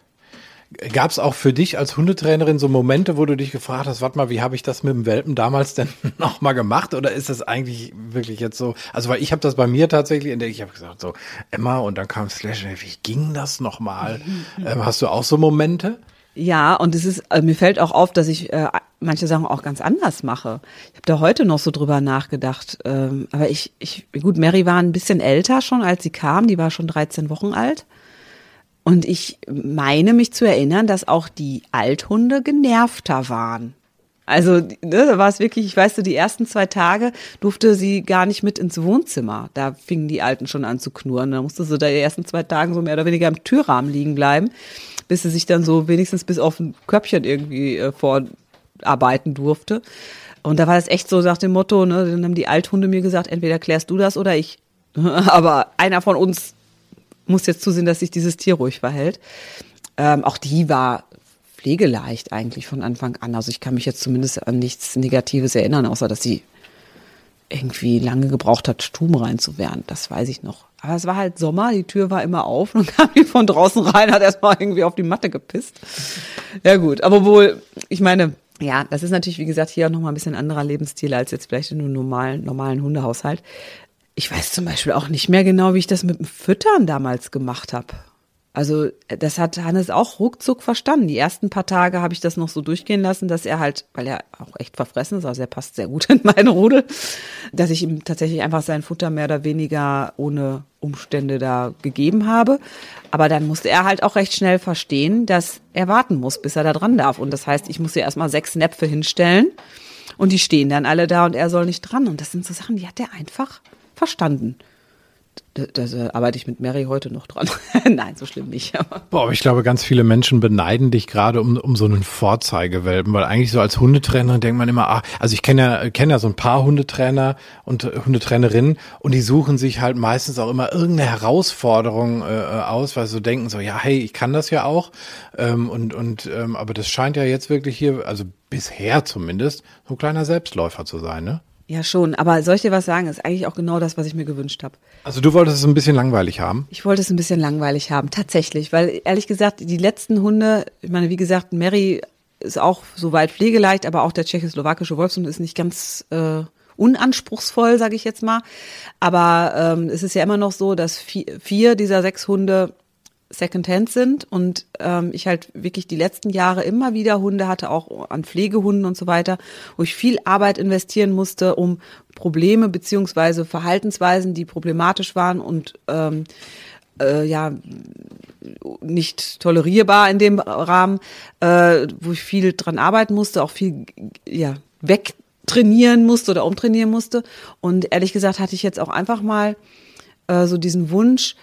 Gab 0.91 1.11
es 1.11 1.19
auch 1.19 1.35
für 1.35 1.53
dich 1.53 1.77
als 1.77 1.95
Hundetrainerin 1.95 2.59
so 2.59 2.67
Momente, 2.67 3.17
wo 3.17 3.25
du 3.25 3.37
dich 3.37 3.51
gefragt 3.51 3.87
hast, 3.87 4.01
warte 4.01 4.17
mal, 4.17 4.29
wie 4.29 4.41
habe 4.41 4.55
ich 4.55 4.63
das 4.63 4.83
mit 4.83 4.93
dem 4.93 5.05
Welpen 5.05 5.35
damals 5.35 5.73
denn 5.73 5.89
nochmal 6.17 6.53
gemacht? 6.53 6.93
Oder 6.93 7.11
ist 7.11 7.29
das 7.29 7.41
eigentlich 7.41 7.93
wirklich 7.95 8.39
jetzt 8.39 8.57
so? 8.57 8.75
Also, 8.91 9.09
weil 9.09 9.21
ich 9.21 9.31
habe 9.31 9.39
das 9.41 9.55
bei 9.55 9.67
mir 9.67 9.87
tatsächlich 9.89 10.33
entdeckt, 10.33 10.51
ich 10.51 10.61
habe 10.61 10.71
gesagt, 10.71 10.99
so, 10.99 11.13
Emma, 11.51 11.77
und 11.77 11.97
dann 11.97 12.07
kam 12.07 12.29
Slash, 12.29 12.65
wie 12.65 12.93
ging 13.03 13.33
das 13.33 13.59
nochmal? 13.59 14.21
ähm, 14.65 14.85
hast 14.85 15.01
du 15.01 15.07
auch 15.07 15.23
so 15.23 15.37
Momente? 15.37 15.99
Ja, 16.35 16.75
und 16.75 16.93
es 16.95 17.05
ist, 17.05 17.31
also 17.31 17.45
mir 17.45 17.55
fällt 17.55 17.79
auch 17.79 17.91
auf, 17.91 18.11
dass 18.11 18.27
ich 18.27 18.51
äh, 18.51 18.67
manche 18.99 19.25
Sachen 19.25 19.45
auch 19.45 19.61
ganz 19.61 19.79
anders 19.79 20.21
mache. 20.21 20.59
Ich 20.91 20.97
habe 20.97 21.05
da 21.05 21.19
heute 21.19 21.45
noch 21.45 21.59
so 21.59 21.71
drüber 21.71 22.01
nachgedacht. 22.01 22.77
Ähm, 22.83 23.29
aber 23.31 23.49
ich, 23.49 23.71
ich, 23.79 24.05
gut, 24.21 24.37
Mary 24.37 24.65
war 24.65 24.77
ein 24.77 24.91
bisschen 24.91 25.21
älter 25.21 25.61
schon, 25.61 25.81
als 25.81 26.03
sie 26.03 26.09
kam. 26.09 26.47
Die 26.47 26.57
war 26.57 26.71
schon 26.71 26.87
13 26.87 27.29
Wochen 27.29 27.53
alt. 27.53 27.85
Und 28.85 29.03
ich 29.03 29.39
meine 29.51 30.13
mich 30.13 30.31
zu 30.31 30.45
erinnern, 30.45 30.85
dass 30.85 31.07
auch 31.07 31.27
die 31.27 31.63
Althunde 31.71 32.43
genervter 32.43 33.29
waren. 33.29 33.73
Also 34.27 34.59
ne, 34.59 34.69
da 34.81 35.17
war 35.17 35.27
es 35.27 35.39
wirklich, 35.39 35.65
ich 35.65 35.75
weiß 35.75 35.95
so, 35.95 36.03
die 36.03 36.15
ersten 36.15 36.45
zwei 36.45 36.67
Tage 36.67 37.11
durfte 37.39 37.73
sie 37.73 38.03
gar 38.03 38.27
nicht 38.27 38.43
mit 38.43 38.59
ins 38.59 38.79
Wohnzimmer. 38.79 39.49
Da 39.55 39.73
fingen 39.73 40.07
die 40.07 40.21
Alten 40.21 40.45
schon 40.45 40.65
an 40.65 40.79
zu 40.79 40.91
knurren. 40.91 41.31
Da 41.31 41.41
musste 41.41 41.63
sie 41.63 41.79
da 41.79 41.87
die 41.87 41.99
ersten 41.99 42.25
zwei 42.25 42.43
Tage 42.43 42.75
so 42.75 42.83
mehr 42.83 42.93
oder 42.93 43.05
weniger 43.05 43.27
im 43.27 43.43
Türrahmen 43.43 43.91
liegen 43.91 44.13
bleiben, 44.13 44.51
bis 45.07 45.23
sie 45.23 45.31
sich 45.31 45.47
dann 45.47 45.63
so 45.63 45.87
wenigstens 45.87 46.23
bis 46.23 46.37
auf 46.37 46.59
ein 46.59 46.75
Köpfchen 46.85 47.23
irgendwie 47.23 47.77
äh, 47.77 47.91
vorarbeiten 47.91 49.33
durfte. 49.33 49.81
Und 50.43 50.59
da 50.59 50.67
war 50.67 50.77
es 50.77 50.87
echt 50.87 51.09
so 51.09 51.21
nach 51.21 51.39
dem 51.39 51.53
Motto, 51.53 51.87
ne, 51.87 52.05
dann 52.05 52.23
haben 52.23 52.35
die 52.35 52.47
Althunde 52.47 52.87
mir 52.87 53.01
gesagt, 53.01 53.27
entweder 53.27 53.57
klärst 53.57 53.89
du 53.89 53.97
das 53.97 54.15
oder 54.15 54.35
ich. 54.35 54.59
Aber 54.95 55.71
einer 55.77 56.01
von 56.01 56.15
uns 56.15 56.53
muss 57.27 57.45
jetzt 57.45 57.61
zusehen, 57.61 57.85
dass 57.85 57.99
sich 57.99 58.11
dieses 58.11 58.37
Tier 58.37 58.55
ruhig 58.55 58.79
verhält. 58.79 59.19
Ähm, 59.97 60.23
auch 60.23 60.37
die 60.37 60.69
war 60.69 61.05
pflegeleicht 61.57 62.31
eigentlich 62.31 62.67
von 62.67 62.83
Anfang 62.83 63.17
an. 63.21 63.33
Also 63.33 63.49
ich 63.49 63.59
kann 63.59 63.73
mich 63.73 63.85
jetzt 63.85 64.01
zumindest 64.01 64.47
an 64.47 64.59
nichts 64.59 64.95
Negatives 64.95 65.55
erinnern, 65.55 65.85
außer 65.85 66.07
dass 66.07 66.21
sie 66.21 66.43
irgendwie 67.49 67.99
lange 67.99 68.27
gebraucht 68.27 68.67
hat, 68.67 68.83
Stuben 68.83 69.15
reinzuwehren. 69.15 69.83
Das 69.87 70.09
weiß 70.09 70.29
ich 70.29 70.43
noch. 70.43 70.65
Aber 70.81 70.95
es 70.95 71.05
war 71.05 71.15
halt 71.15 71.39
Sommer, 71.39 71.71
die 71.71 71.83
Tür 71.83 72.09
war 72.09 72.23
immer 72.23 72.45
auf 72.45 72.75
und 72.75 72.87
kam 72.97 73.09
die 73.15 73.23
von 73.23 73.47
draußen 73.47 73.83
rein, 73.83 74.11
hat 74.11 74.21
erstmal 74.21 74.57
irgendwie 74.59 74.83
auf 74.83 74.95
die 74.95 75.03
Matte 75.03 75.29
gepisst. 75.29 75.79
Ja 76.63 76.77
gut, 76.77 77.01
aber 77.01 77.25
wohl, 77.25 77.61
ich 77.89 78.01
meine, 78.01 78.33
ja, 78.61 78.85
das 78.89 79.03
ist 79.03 79.11
natürlich, 79.11 79.37
wie 79.37 79.45
gesagt, 79.45 79.69
hier 79.69 79.87
auch 79.87 79.91
nochmal 79.91 80.11
ein 80.11 80.15
bisschen 80.15 80.35
anderer 80.35 80.63
Lebensstil 80.63 81.13
als 81.13 81.31
jetzt 81.31 81.49
vielleicht 81.49 81.71
in 81.71 81.79
einem 81.79 81.91
normalen, 81.91 82.43
normalen 82.43 82.81
Hundehaushalt. 82.81 83.43
Ich 84.15 84.31
weiß 84.31 84.53
zum 84.53 84.65
Beispiel 84.65 84.93
auch 84.93 85.09
nicht 85.09 85.27
mehr 85.27 85.43
genau, 85.43 85.73
wie 85.73 85.79
ich 85.79 85.87
das 85.87 86.03
mit 86.03 86.19
dem 86.19 86.25
Füttern 86.25 86.87
damals 86.87 87.31
gemacht 87.31 87.73
habe. 87.73 87.93
Also 88.55 88.87
das 89.09 89.37
hat 89.37 89.57
Hannes 89.57 89.89
auch 89.89 90.19
ruckzuck 90.19 90.63
verstanden. 90.63 91.09
Die 91.09 91.17
ersten 91.17 91.49
paar 91.49 91.65
Tage 91.65 91.99
habe 91.99 92.13
ich 92.13 92.21
das 92.21 92.37
noch 92.37 92.47
so 92.47 92.61
durchgehen 92.61 93.01
lassen, 93.01 93.27
dass 93.27 93.45
er 93.45 93.59
halt, 93.59 93.83
weil 93.93 94.07
er 94.07 94.23
auch 94.39 94.57
echt 94.57 94.77
verfressen 94.77 95.17
ist, 95.17 95.25
also 95.25 95.41
er 95.41 95.47
passt 95.47 95.75
sehr 95.75 95.89
gut 95.89 96.05
in 96.09 96.21
meine 96.23 96.51
Rudel, 96.51 96.85
dass 97.51 97.69
ich 97.69 97.83
ihm 97.83 98.05
tatsächlich 98.05 98.41
einfach 98.41 98.61
sein 98.61 98.81
Futter 98.81 99.09
mehr 99.09 99.25
oder 99.25 99.43
weniger 99.43 100.13
ohne 100.15 100.63
Umstände 100.79 101.37
da 101.37 101.73
gegeben 101.81 102.27
habe. 102.27 102.61
Aber 103.11 103.27
dann 103.27 103.45
musste 103.45 103.69
er 103.69 103.83
halt 103.83 104.03
auch 104.03 104.15
recht 104.15 104.33
schnell 104.33 104.57
verstehen, 104.57 105.25
dass 105.25 105.59
er 105.73 105.89
warten 105.89 106.15
muss, 106.15 106.41
bis 106.41 106.55
er 106.55 106.63
da 106.63 106.71
dran 106.71 106.97
darf. 106.97 107.19
Und 107.19 107.31
das 107.31 107.47
heißt, 107.47 107.67
ich 107.67 107.81
muss 107.81 107.95
ja 107.95 108.03
erstmal 108.03 108.29
sechs 108.29 108.55
Näpfe 108.55 108.85
hinstellen 108.85 109.51
und 110.15 110.31
die 110.31 110.39
stehen 110.39 110.69
dann 110.69 110.85
alle 110.85 111.07
da 111.07 111.25
und 111.25 111.35
er 111.35 111.49
soll 111.49 111.65
nicht 111.65 111.81
dran. 111.81 112.07
Und 112.07 112.21
das 112.21 112.31
sind 112.31 112.45
so 112.45 112.53
Sachen, 112.53 112.77
die 112.77 112.87
hat 112.87 113.01
er 113.01 113.11
einfach 113.11 113.59
verstanden. 113.95 114.57
Da, 115.53 115.63
arbeite 116.13 116.37
ich 116.37 116.47
mit 116.47 116.59
Mary 116.59 116.83
heute 116.83 117.11
noch 117.11 117.27
dran. 117.27 117.49
Nein, 117.89 118.17
so 118.17 118.25
schlimm 118.25 118.49
nicht. 118.49 118.73
Boah, 119.09 119.23
aber 119.23 119.31
ich 119.31 119.39
glaube, 119.39 119.63
ganz 119.63 119.85
viele 119.85 120.03
Menschen 120.03 120.41
beneiden 120.41 120.91
dich 120.91 121.07
gerade 121.07 121.39
um, 121.39 121.55
um 121.55 121.77
so 121.77 121.85
einen 121.85 122.03
Vorzeigewelpen, 122.03 123.13
weil 123.13 123.23
eigentlich 123.23 123.51
so 123.51 123.61
als 123.61 123.79
Hundetrainer 123.79 124.37
denkt 124.39 124.57
man 124.57 124.67
immer, 124.67 124.89
ah, 124.89 125.01
also 125.17 125.33
ich 125.33 125.41
kenne 125.41 125.61
ja, 125.61 125.89
kenne 125.89 126.11
ja 126.11 126.19
so 126.19 126.27
ein 126.27 126.35
paar 126.35 126.63
Hundetrainer 126.63 127.37
und 127.63 127.85
Hundetrainerinnen 127.85 128.77
und 128.99 129.13
die 129.13 129.21
suchen 129.21 129.57
sich 129.57 129.79
halt 129.79 129.95
meistens 129.95 130.39
auch 130.39 130.49
immer 130.49 130.73
irgendeine 130.73 131.09
Herausforderung 131.09 132.21
äh, 132.21 132.25
aus, 132.25 132.97
weil 132.97 133.07
sie 133.07 133.13
so 133.13 133.19
denken 133.21 133.47
so, 133.47 133.59
ja, 133.61 133.77
hey, 133.79 133.99
ich 133.99 134.11
kann 134.11 134.33
das 134.33 134.49
ja 134.49 134.65
auch. 134.65 134.91
Ähm, 135.37 135.69
und, 135.69 135.93
und, 135.93 136.29
ähm, 136.33 136.57
aber 136.57 136.73
das 136.73 136.89
scheint 136.89 137.15
ja 137.15 137.23
jetzt 137.23 137.49
wirklich 137.49 137.77
hier, 137.77 138.05
also 138.05 138.25
bisher 138.49 139.05
zumindest, 139.05 139.63
so 139.87 139.93
ein 139.93 139.97
kleiner 139.97 140.25
Selbstläufer 140.25 140.83
zu 140.83 140.99
sein, 140.99 141.23
ne? 141.23 141.41
Ja, 141.67 141.83
schon. 141.83 142.13
Aber 142.13 142.43
soll 142.43 142.55
ich 142.55 142.61
dir 142.61 142.71
was 142.71 142.85
sagen? 142.85 143.07
ist 143.07 143.25
eigentlich 143.25 143.47
auch 143.47 143.55
genau 143.55 143.79
das, 143.79 143.97
was 143.97 144.05
ich 144.05 144.13
mir 144.13 144.25
gewünscht 144.25 144.61
habe. 144.63 144.75
Also 145.03 145.19
du 145.19 145.33
wolltest 145.33 145.57
es 145.57 145.63
ein 145.63 145.73
bisschen 145.73 145.95
langweilig 145.95 146.39
haben? 146.39 146.67
Ich 146.69 146.85
wollte 146.85 147.01
es 147.01 147.09
ein 147.09 147.15
bisschen 147.15 147.39
langweilig 147.39 147.91
haben, 147.91 148.11
tatsächlich. 148.11 148.71
Weil 148.71 149.01
ehrlich 149.03 149.25
gesagt, 149.25 149.61
die 149.61 149.77
letzten 149.77 150.21
Hunde, 150.21 150.65
ich 150.81 150.91
meine, 150.91 151.09
wie 151.09 151.15
gesagt, 151.15 151.53
Mary 151.53 152.01
ist 152.39 152.59
auch 152.59 152.83
soweit 152.95 153.31
pflegeleicht, 153.31 153.87
aber 153.87 154.03
auch 154.03 154.11
der 154.11 154.25
tschechoslowakische 154.25 154.97
Wolfshund 154.97 155.25
ist 155.25 155.39
nicht 155.39 155.55
ganz 155.55 156.05
äh, 156.11 156.43
unanspruchsvoll, 156.77 157.79
sage 157.79 157.95
ich 157.95 158.03
jetzt 158.03 158.21
mal. 158.21 158.41
Aber 158.99 159.53
ähm, 159.55 159.89
es 159.89 160.03
ist 160.03 160.13
ja 160.13 160.21
immer 160.21 160.37
noch 160.37 160.51
so, 160.51 160.75
dass 160.75 160.97
vier, 160.97 161.25
vier 161.39 161.75
dieser 161.75 162.03
sechs 162.03 162.27
Hunde 162.27 162.73
Secondhand 163.37 163.89
sind 163.89 164.25
und 164.29 164.65
ähm, 164.79 165.11
ich 165.13 165.27
halt 165.27 165.49
wirklich 165.53 165.87
die 165.87 165.95
letzten 165.95 166.29
Jahre 166.29 166.63
immer 166.63 166.93
wieder 166.93 167.19
Hunde 167.19 167.47
hatte, 167.47 167.69
auch 167.69 168.09
an 168.09 168.23
Pflegehunden 168.23 168.85
und 168.85 168.97
so 168.97 169.07
weiter, 169.07 169.37
wo 169.77 169.83
ich 169.83 169.95
viel 169.95 170.17
Arbeit 170.25 170.57
investieren 170.57 171.11
musste, 171.11 171.55
um 171.55 171.79
Probleme 172.15 172.69
beziehungsweise 172.69 173.45
Verhaltensweisen, 173.45 174.33
die 174.33 174.45
problematisch 174.45 175.15
waren 175.15 175.39
und 175.39 175.73
ähm, 175.87 176.23
äh, 177.01 177.25
ja 177.25 177.51
nicht 178.81 179.39
tolerierbar 179.39 180.09
in 180.09 180.19
dem 180.19 180.39
Rahmen, 180.39 180.99
äh, 181.39 181.87
wo 181.99 182.11
ich 182.11 182.23
viel 182.23 182.53
dran 182.53 182.79
arbeiten 182.79 183.13
musste, 183.13 183.43
auch 183.43 183.49
viel 183.51 183.85
ja 184.27 184.55
wegtrainieren 184.81 186.05
musste 186.05 186.31
oder 186.31 186.45
umtrainieren 186.45 186.91
musste. 186.91 187.23
Und 187.61 187.91
ehrlich 187.91 188.13
gesagt 188.13 188.39
hatte 188.39 188.55
ich 188.55 188.63
jetzt 188.63 188.79
auch 188.79 188.89
einfach 188.89 189.21
mal 189.21 189.55
äh, 190.27 190.45
so 190.45 190.57
diesen 190.57 190.89
Wunsch, 190.89 191.35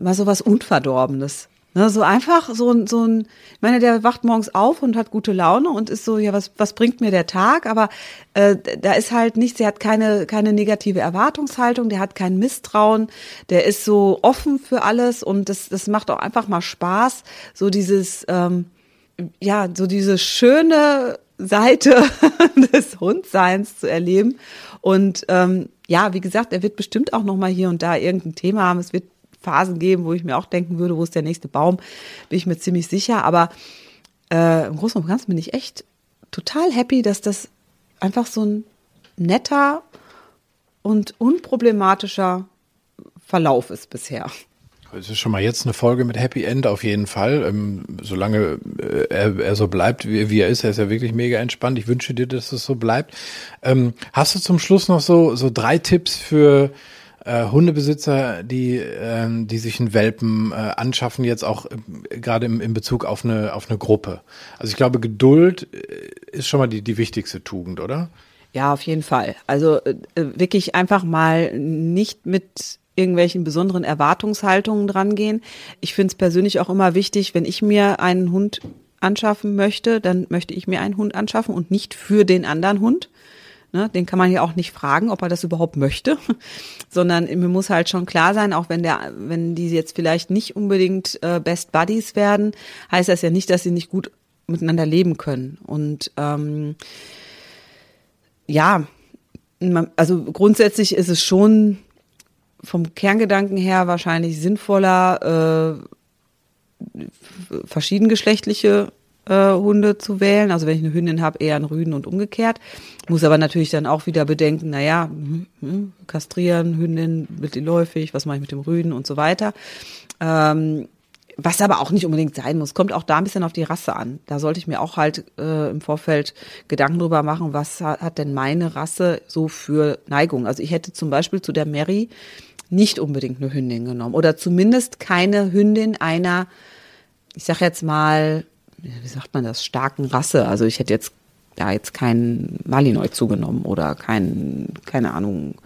mal 0.00 0.14
so 0.14 0.26
was 0.26 0.40
Unverdorbenes. 0.40 1.48
Ne, 1.74 1.90
so 1.90 2.00
einfach 2.00 2.48
so 2.54 2.72
ein, 2.72 2.86
so 2.86 3.04
ein, 3.04 3.20
ich 3.20 3.60
meine, 3.60 3.78
der 3.78 4.02
wacht 4.02 4.24
morgens 4.24 4.54
auf 4.54 4.82
und 4.82 4.96
hat 4.96 5.10
gute 5.10 5.32
Laune 5.32 5.68
und 5.68 5.90
ist 5.90 6.04
so, 6.04 6.16
ja, 6.16 6.32
was, 6.32 6.50
was 6.56 6.72
bringt 6.72 7.02
mir 7.02 7.10
der 7.10 7.26
Tag? 7.26 7.66
Aber 7.66 7.90
äh, 8.32 8.56
da 8.80 8.94
ist 8.94 9.12
halt 9.12 9.36
nichts, 9.36 9.58
der 9.58 9.66
hat 9.66 9.78
keine, 9.78 10.24
keine 10.24 10.54
negative 10.54 11.00
Erwartungshaltung, 11.00 11.90
der 11.90 11.98
hat 11.98 12.14
kein 12.14 12.38
Misstrauen, 12.38 13.08
der 13.50 13.66
ist 13.66 13.84
so 13.84 14.18
offen 14.22 14.58
für 14.58 14.82
alles 14.82 15.22
und 15.22 15.50
das, 15.50 15.68
das 15.68 15.88
macht 15.88 16.10
auch 16.10 16.18
einfach 16.18 16.48
mal 16.48 16.62
Spaß, 16.62 17.22
so 17.52 17.68
dieses, 17.68 18.24
ähm, 18.28 18.64
ja, 19.38 19.68
so 19.72 19.86
diese 19.86 20.16
schöne 20.16 21.18
Seite 21.36 22.02
des 22.72 22.98
Hundseins 22.98 23.78
zu 23.78 23.90
erleben. 23.90 24.38
Und 24.80 25.26
ähm, 25.28 25.68
ja, 25.86 26.12
wie 26.14 26.20
gesagt, 26.20 26.52
er 26.52 26.62
wird 26.62 26.76
bestimmt 26.76 27.12
auch 27.12 27.24
noch 27.24 27.36
mal 27.36 27.50
hier 27.50 27.68
und 27.68 27.82
da 27.82 27.94
irgendein 27.94 28.34
Thema 28.34 28.62
haben. 28.62 28.78
Es 28.78 28.92
wird 28.92 29.04
Phasen 29.40 29.78
geben, 29.78 30.04
wo 30.04 30.12
ich 30.12 30.24
mir 30.24 30.36
auch 30.36 30.46
denken 30.46 30.78
würde, 30.78 30.96
wo 30.96 31.02
ist 31.02 31.14
der 31.14 31.22
nächste 31.22 31.48
Baum, 31.48 31.78
bin 32.28 32.38
ich 32.38 32.46
mir 32.46 32.58
ziemlich 32.58 32.88
sicher. 32.88 33.24
Aber 33.24 33.50
äh, 34.32 34.66
im 34.66 34.76
Großen 34.76 35.00
und 35.00 35.08
Ganzen 35.08 35.28
bin 35.28 35.38
ich 35.38 35.54
echt 35.54 35.84
total 36.30 36.70
happy, 36.72 37.02
dass 37.02 37.20
das 37.20 37.48
einfach 38.00 38.26
so 38.26 38.44
ein 38.44 38.64
netter 39.16 39.82
und 40.82 41.14
unproblematischer 41.18 42.46
Verlauf 43.24 43.70
ist 43.70 43.90
bisher. 43.90 44.30
Es 44.96 45.10
ist 45.10 45.18
schon 45.18 45.32
mal 45.32 45.42
jetzt 45.42 45.66
eine 45.66 45.74
Folge 45.74 46.06
mit 46.06 46.16
Happy 46.16 46.44
End 46.44 46.66
auf 46.66 46.82
jeden 46.82 47.06
Fall. 47.06 47.44
Ähm, 47.46 47.84
solange 48.00 48.58
äh, 48.78 49.06
er, 49.10 49.38
er, 49.38 49.54
so 49.54 49.68
bleibt, 49.68 50.08
wie, 50.08 50.30
wie, 50.30 50.40
er 50.40 50.48
ist, 50.48 50.64
er 50.64 50.70
ist 50.70 50.78
ja 50.78 50.88
wirklich 50.88 51.12
mega 51.12 51.38
entspannt. 51.38 51.78
Ich 51.78 51.88
wünsche 51.88 52.14
dir, 52.14 52.26
dass 52.26 52.52
es 52.52 52.64
so 52.64 52.74
bleibt. 52.74 53.14
Ähm, 53.62 53.92
hast 54.14 54.34
du 54.34 54.38
zum 54.38 54.58
Schluss 54.58 54.88
noch 54.88 55.00
so, 55.00 55.36
so 55.36 55.50
drei 55.50 55.76
Tipps 55.76 56.16
für 56.16 56.70
äh, 57.24 57.46
Hundebesitzer, 57.46 58.42
die, 58.42 58.76
äh, 58.76 59.26
die 59.28 59.58
sich 59.58 59.80
einen 59.80 59.92
Welpen 59.94 60.52
äh, 60.52 60.54
anschaffen, 60.54 61.24
jetzt 61.24 61.44
auch 61.44 61.66
äh, 61.66 62.18
gerade 62.18 62.46
im, 62.46 62.60
in 62.60 62.74
Bezug 62.74 63.04
auf 63.04 63.24
eine, 63.24 63.54
auf 63.54 63.68
eine 63.68 63.78
Gruppe. 63.78 64.20
Also 64.58 64.70
ich 64.70 64.76
glaube, 64.76 65.00
Geduld 65.00 65.68
äh, 65.72 66.36
ist 66.36 66.48
schon 66.48 66.60
mal 66.60 66.68
die, 66.68 66.82
die 66.82 66.96
wichtigste 66.96 67.42
Tugend, 67.42 67.80
oder? 67.80 68.10
Ja, 68.52 68.72
auf 68.72 68.82
jeden 68.82 69.02
Fall. 69.02 69.36
Also 69.46 69.76
äh, 69.84 69.94
wirklich 70.14 70.74
einfach 70.74 71.04
mal 71.04 71.56
nicht 71.58 72.26
mit 72.26 72.78
irgendwelchen 72.96 73.44
besonderen 73.44 73.84
Erwartungshaltungen 73.84 74.88
drangehen. 74.88 75.42
Ich 75.80 75.94
finde 75.94 76.12
es 76.12 76.14
persönlich 76.16 76.58
auch 76.60 76.68
immer 76.68 76.94
wichtig, 76.94 77.34
wenn 77.34 77.44
ich 77.44 77.62
mir 77.62 78.00
einen 78.00 78.32
Hund 78.32 78.60
anschaffen 79.00 79.54
möchte, 79.54 80.00
dann 80.00 80.26
möchte 80.28 80.54
ich 80.54 80.66
mir 80.66 80.80
einen 80.80 80.96
Hund 80.96 81.14
anschaffen 81.14 81.54
und 81.54 81.70
nicht 81.70 81.94
für 81.94 82.24
den 82.24 82.44
anderen 82.44 82.80
Hund. 82.80 83.08
Ne, 83.70 83.90
den 83.90 84.06
kann 84.06 84.18
man 84.18 84.32
ja 84.32 84.40
auch 84.40 84.56
nicht 84.56 84.72
fragen, 84.72 85.10
ob 85.10 85.20
er 85.20 85.28
das 85.28 85.44
überhaupt 85.44 85.76
möchte, 85.76 86.16
sondern 86.88 87.24
mir 87.26 87.48
muss 87.48 87.68
halt 87.68 87.90
schon 87.90 88.06
klar 88.06 88.32
sein, 88.32 88.54
auch 88.54 88.70
wenn 88.70 88.82
der, 88.82 89.12
wenn 89.14 89.54
die 89.54 89.68
jetzt 89.68 89.94
vielleicht 89.94 90.30
nicht 90.30 90.56
unbedingt 90.56 91.22
äh, 91.22 91.38
Best 91.38 91.70
Buddies 91.70 92.16
werden, 92.16 92.52
heißt 92.90 93.10
das 93.10 93.20
ja 93.20 93.28
nicht, 93.28 93.50
dass 93.50 93.64
sie 93.64 93.70
nicht 93.70 93.90
gut 93.90 94.10
miteinander 94.46 94.86
leben 94.86 95.18
können. 95.18 95.58
Und 95.66 96.10
ähm, 96.16 96.76
ja, 98.46 98.86
man, 99.60 99.90
also 99.96 100.24
grundsätzlich 100.24 100.94
ist 100.94 101.10
es 101.10 101.22
schon 101.22 101.76
vom 102.64 102.94
Kerngedanken 102.94 103.58
her 103.58 103.86
wahrscheinlich 103.86 104.40
sinnvoller, 104.40 105.78
äh, 105.84 107.06
verschiedengeschlechtliche 107.66 108.92
äh, 109.28 109.52
Hunde 109.52 109.98
zu 109.98 110.20
wählen. 110.20 110.50
Also 110.50 110.66
wenn 110.66 110.76
ich 110.76 110.84
eine 110.84 110.92
Hündin 110.92 111.20
habe, 111.20 111.38
eher 111.38 111.56
einen 111.56 111.64
Rüden 111.64 111.92
und 111.92 112.06
umgekehrt. 112.06 112.58
Muss 113.08 113.24
aber 113.24 113.38
natürlich 113.38 113.70
dann 113.70 113.86
auch 113.86 114.06
wieder 114.06 114.24
bedenken, 114.24 114.70
naja, 114.70 115.04
hm, 115.10 115.46
hm, 115.60 115.92
kastrieren, 116.06 116.76
Hündin, 116.76 117.28
läufig, 117.54 118.14
was 118.14 118.26
mache 118.26 118.36
ich 118.36 118.40
mit 118.40 118.52
dem 118.52 118.60
Rüden 118.60 118.92
und 118.92 119.06
so 119.06 119.16
weiter. 119.16 119.52
Ähm, 120.20 120.88
was 121.40 121.62
aber 121.62 121.80
auch 121.80 121.92
nicht 121.92 122.04
unbedingt 122.04 122.34
sein 122.34 122.58
muss, 122.58 122.74
kommt 122.74 122.92
auch 122.92 123.04
da 123.04 123.18
ein 123.18 123.24
bisschen 123.24 123.44
auf 123.44 123.52
die 123.52 123.62
Rasse 123.62 123.94
an. 123.94 124.18
Da 124.26 124.40
sollte 124.40 124.58
ich 124.58 124.66
mir 124.66 124.80
auch 124.80 124.96
halt 124.96 125.24
äh, 125.38 125.70
im 125.70 125.80
Vorfeld 125.80 126.34
Gedanken 126.66 126.98
drüber 126.98 127.22
machen, 127.22 127.52
was 127.52 127.80
hat, 127.80 128.00
hat 128.00 128.18
denn 128.18 128.34
meine 128.34 128.74
Rasse 128.74 129.22
so 129.28 129.46
für 129.46 130.00
Neigung. 130.08 130.48
Also 130.48 130.64
ich 130.64 130.72
hätte 130.72 130.92
zum 130.92 131.10
Beispiel 131.10 131.40
zu 131.40 131.52
der 131.52 131.64
Mary 131.64 132.08
nicht 132.70 132.98
unbedingt 132.98 133.40
eine 133.40 133.54
Hündin 133.54 133.84
genommen 133.84 134.16
oder 134.16 134.36
zumindest 134.36 134.98
keine 134.98 135.52
Hündin 135.52 135.96
einer, 136.00 136.48
ich 137.36 137.44
sag 137.44 137.60
jetzt 137.60 137.84
mal, 137.84 138.44
wie 138.78 139.08
sagt 139.08 139.34
man 139.34 139.44
das, 139.44 139.64
starken 139.64 140.06
Rasse. 140.06 140.46
Also 140.46 140.64
ich 140.64 140.78
hätte 140.78 140.92
jetzt 140.92 141.12
da 141.56 141.72
jetzt 141.72 141.92
keinen 141.92 142.60
Malinois 142.64 143.08
zugenommen 143.08 143.62
oder 143.62 143.94
kein, 143.94 144.68
keine 144.86 145.12
Ahnung, 145.12 145.56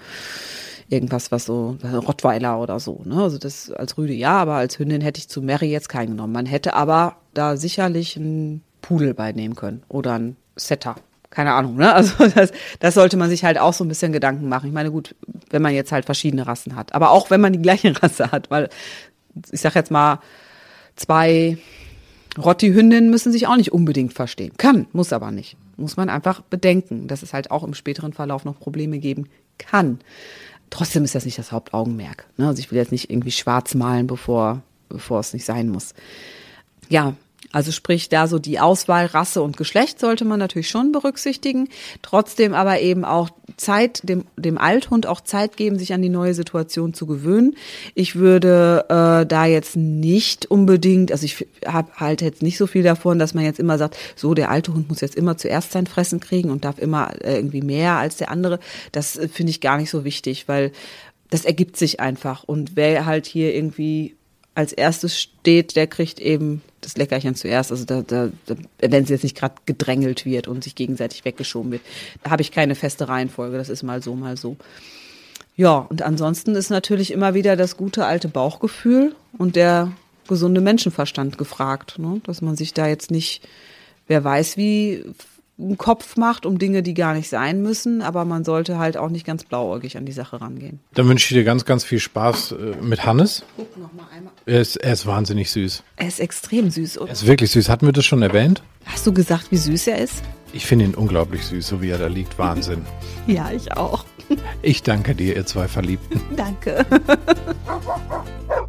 irgendwas, 0.88 1.33
was 1.33 1.44
so, 1.46 1.77
Rottweiler 1.83 2.61
oder 2.61 2.79
so. 2.81 3.03
Ne? 3.05 3.22
Also 3.22 3.38
das 3.38 3.70
als 3.70 3.96
Rüde 3.96 4.12
ja, 4.12 4.37
aber 4.37 4.55
als 4.55 4.79
Hündin 4.79 5.01
hätte 5.01 5.18
ich 5.18 5.29
zu 5.29 5.42
Mary 5.42 5.70
jetzt 5.70 5.88
keinen 5.88 6.11
genommen. 6.11 6.33
Man 6.33 6.46
hätte 6.46 6.75
aber 6.75 7.16
da 7.35 7.57
sicherlich 7.57 8.16
einen 8.16 8.62
Pudel 8.83 9.14
beinehmen 9.14 9.57
können 9.57 9.83
oder 9.88 10.14
einen 10.14 10.37
Setter. 10.57 10.96
Keine 11.31 11.55
Ahnung, 11.55 11.77
ne? 11.77 11.94
Also 11.94 12.27
das, 12.35 12.53
das 12.81 12.94
sollte 12.94 13.16
man 13.16 13.31
sich 13.31 13.44
halt 13.44 13.59
auch 13.59 13.72
so 13.72 13.85
ein 13.85 13.88
bisschen 13.88 14.12
Gedanken 14.12 14.48
machen. 14.48 14.66
Ich 14.66 14.72
meine, 14.72 14.90
gut, 14.90 15.14
wenn 15.51 15.62
man 15.62 15.72
jetzt 15.72 15.92
halt 15.92 16.05
verschiedene 16.05 16.46
Rassen 16.46 16.77
hat. 16.77 16.94
Aber 16.94 17.11
auch 17.11 17.31
wenn 17.31 17.40
man 17.40 17.55
die 17.55 17.62
gleiche 17.62 17.92
Rasse 18.03 18.31
hat, 18.31 18.51
weil 18.51 18.68
ich 19.51 19.61
sag 19.62 19.75
jetzt 19.75 19.90
mal, 19.90 20.18
zwei 20.96 21.57
Rotti-Hündinnen 22.38 23.11
müssen 23.11 23.33
sich 23.33 23.47
auch 23.47 23.57
nicht 23.57 23.73
unbedingt 23.73 24.12
verstehen. 24.12 24.53
Kann, 24.57 24.87
muss 24.92 25.12
aber 25.12 25.31
nicht. 25.31 25.57
Muss 25.77 25.97
man 25.97 26.09
einfach 26.09 26.40
bedenken, 26.40 27.09
dass 27.09 27.23
es 27.23 27.33
halt 27.33 27.51
auch 27.51 27.62
im 27.62 27.75
späteren 27.75 28.12
Verlauf 28.12 28.45
noch 28.45 28.59
Probleme 28.59 28.99
geben 28.99 29.29
kann. 29.59 29.99
Trotzdem 30.71 31.05
ist 31.05 31.14
das 31.14 31.27
nicht 31.27 31.38
das 31.38 31.53
Hauptaugenmerk. 31.53 32.27
Ne? 32.38 32.49
Also 32.49 32.61
ich 32.61 32.71
will 32.71 32.79
jetzt 32.79 32.92
nicht 32.92 33.11
irgendwie 33.11 33.33
schwarz 33.33 33.75
malen, 33.75 34.07
bevor, 34.07 34.62
bevor 34.88 35.21
es 35.21 35.35
nicht 35.35 35.45
sein 35.45 35.68
muss. 35.68 35.95
Ja, 36.88 37.14
Also 37.53 37.71
sprich, 37.71 38.09
da 38.09 38.27
so 38.27 38.38
die 38.38 38.59
Auswahl 38.59 39.07
Rasse 39.07 39.43
und 39.43 39.57
Geschlecht 39.57 40.01
sollte 40.01 40.25
man 40.25 40.38
natürlich 40.38 40.69
schon 40.69 40.91
berücksichtigen. 40.91 41.69
Trotzdem 42.01 42.55
aber 42.55 42.81
eben 42.81 43.05
auch 43.05 43.31
Zeit, 43.57 44.01
dem, 44.09 44.25
dem 44.37 44.59
Althund 44.59 45.07
auch 45.07 45.21
Zeit 45.21 45.57
geben, 45.57 45.79
sich 45.79 45.93
an 45.93 46.03
die 46.03 46.09
neue 46.09 46.35
Situation 46.35 46.95
zu 46.95 47.07
gewöhnen. 47.07 47.57
Ich 47.95 48.17
würde 48.17 48.87
äh, 48.88 49.27
da 49.27 49.45
jetzt 49.45 49.77
nicht 49.77 50.47
unbedingt, 50.47 51.12
also 51.12 51.25
ich 51.25 51.47
habe 51.67 51.93
halt 51.97 52.23
jetzt 52.23 52.43
nicht 52.43 52.57
so 52.57 52.67
viel 52.67 52.83
davon, 52.83 53.19
dass 53.19 53.35
man 53.35 53.45
jetzt 53.45 53.61
immer 53.61 53.79
sagt, 53.79 53.97
so 54.17 54.35
der 54.35 54.51
alte 54.51 54.73
Hund 54.73 54.88
muss 54.88 55.01
jetzt 55.01 55.17
immer 55.17 55.37
zuerst 55.37 55.73
sein 55.73 55.87
Fressen 55.87 56.21
kriegen 56.21 56.51
und 56.51 56.65
darf 56.65 56.79
immer 56.79 57.12
äh, 57.23 57.37
irgendwie 57.37 57.62
mehr 57.62 57.97
als 57.97 58.17
der 58.17 58.31
andere. 58.31 58.59
Das 58.93 59.17
äh, 59.17 59.29
finde 59.29 59.51
ich 59.51 59.61
gar 59.61 59.77
nicht 59.77 59.91
so 59.91 60.05
wichtig, 60.05 60.49
weil 60.49 60.73
das 61.31 61.45
ergibt 61.45 61.77
sich 61.77 62.01
einfach. 62.01 62.45
Und 62.45 62.77
wer 62.77 63.07
halt 63.07 63.27
hier 63.27 63.55
irgendwie 63.55 64.17
als 64.55 64.73
erstes 64.73 65.19
steht, 65.19 65.77
der 65.77 65.87
kriegt 65.87 66.21
eben 66.21 66.62
das 66.81 66.97
Leckerchen 66.97 67.35
zuerst. 67.35 67.71
Also 67.71 67.85
da, 67.85 68.03
da, 68.03 68.29
da 68.47 68.55
wenn 68.81 69.05
es 69.05 69.09
jetzt 69.09 69.23
nicht 69.23 69.37
gerade 69.37 69.55
gedrängelt 69.67 70.27
wird 70.27 70.49
und 70.49 70.62
sich 70.62 70.75
gegenseitig 70.75 71.25
weggeschoben 71.25 71.73
wird, 71.73 71.83
da 72.23 72.31
habe 72.31 72.43
ich 72.43 72.51
keine 72.51 72.75
feste 72.75 73.09
Reihenfolge. 73.09 73.57
Das 73.57 73.69
ist 73.69 73.83
mal 73.83 74.03
so, 74.03 74.15
mal 74.15 74.37
so. 74.37 74.57
Ja, 75.57 75.79
und 75.79 76.03
ansonsten 76.03 76.55
ist 76.55 76.71
natürlich 76.71 77.11
immer 77.12 77.35
wieder 77.35 77.57
das 77.57 77.77
gute 77.77 78.05
alte 78.07 78.29
Bauchgefühl 78.29 79.15
und 79.38 79.57
der 79.57 79.93
gesunde 80.29 80.61
Menschenverstand 80.61 81.38
gefragt, 81.38 81.99
ne? 81.99 82.21
dass 82.25 82.43
man 82.43 82.57
sich 82.57 82.73
da 82.75 82.87
jetzt 82.87 83.11
nicht, 83.11 83.47
wer 84.07 84.25
weiß 84.25 84.57
wie 84.57 85.05
einen 85.62 85.79
Kopf 85.79 86.16
macht 86.16 86.46
um 86.46 86.59
Dinge, 86.59 86.83
die 86.83 86.94
gar 86.94 87.14
nicht 87.14 87.29
sein 87.29 87.62
müssen, 87.62 88.03
aber 88.03 88.25
man 88.25 88.44
sollte 88.44 88.79
halt 88.79 88.96
auch 88.96 89.09
nicht 89.09 89.25
ganz 89.25 89.44
blauäugig 89.44 89.96
an 89.96 90.05
die 90.05 90.12
Sache 90.12 90.40
rangehen. 90.40 90.81
Dann 90.94 91.09
wünsche 91.09 91.25
ich 91.33 91.38
dir 91.38 91.44
ganz, 91.44 91.64
ganz 91.64 91.85
viel 91.85 91.98
Spaß 91.98 92.53
äh, 92.53 92.55
mit 92.83 93.05
Hannes. 93.07 93.44
Guck 93.57 93.77
noch 93.79 93.92
mal 93.92 94.07
einmal. 94.14 94.33
Er 94.46 94.61
ist, 94.61 94.77
er 94.77 94.92
ist 94.92 95.07
wahnsinnig 95.07 95.51
süß. 95.51 95.83
Er 95.96 96.09
ist 96.09 96.20
extrem 96.20 96.70
süß. 96.70 96.98
Oder? 96.98 97.09
Er 97.09 97.12
ist 97.12 97.27
wirklich 97.27 97.51
süß. 97.51 97.68
Hatten 97.68 97.87
wir 97.87 97.92
das 97.92 98.05
schon 98.05 98.22
erwähnt? 98.22 98.62
Hast 98.85 99.07
du 99.07 99.12
gesagt, 99.12 99.51
wie 99.51 99.57
süß 99.57 99.87
er 99.87 99.98
ist? 99.98 100.22
Ich 100.53 100.66
finde 100.66 100.85
ihn 100.87 100.94
unglaublich 100.94 101.44
süß, 101.46 101.66
so 101.66 101.81
wie 101.81 101.90
er 101.90 101.98
da 101.98 102.09
liegt. 102.09 102.38
Wahnsinn. 102.38 102.85
ja, 103.27 103.51
ich 103.51 103.72
auch. 103.72 104.05
Ich 104.62 104.83
danke 104.83 105.14
dir, 105.14 105.37
ihr 105.37 105.46
zwei 105.46 105.68
Verliebten. 105.68 106.20
danke. 106.37 106.85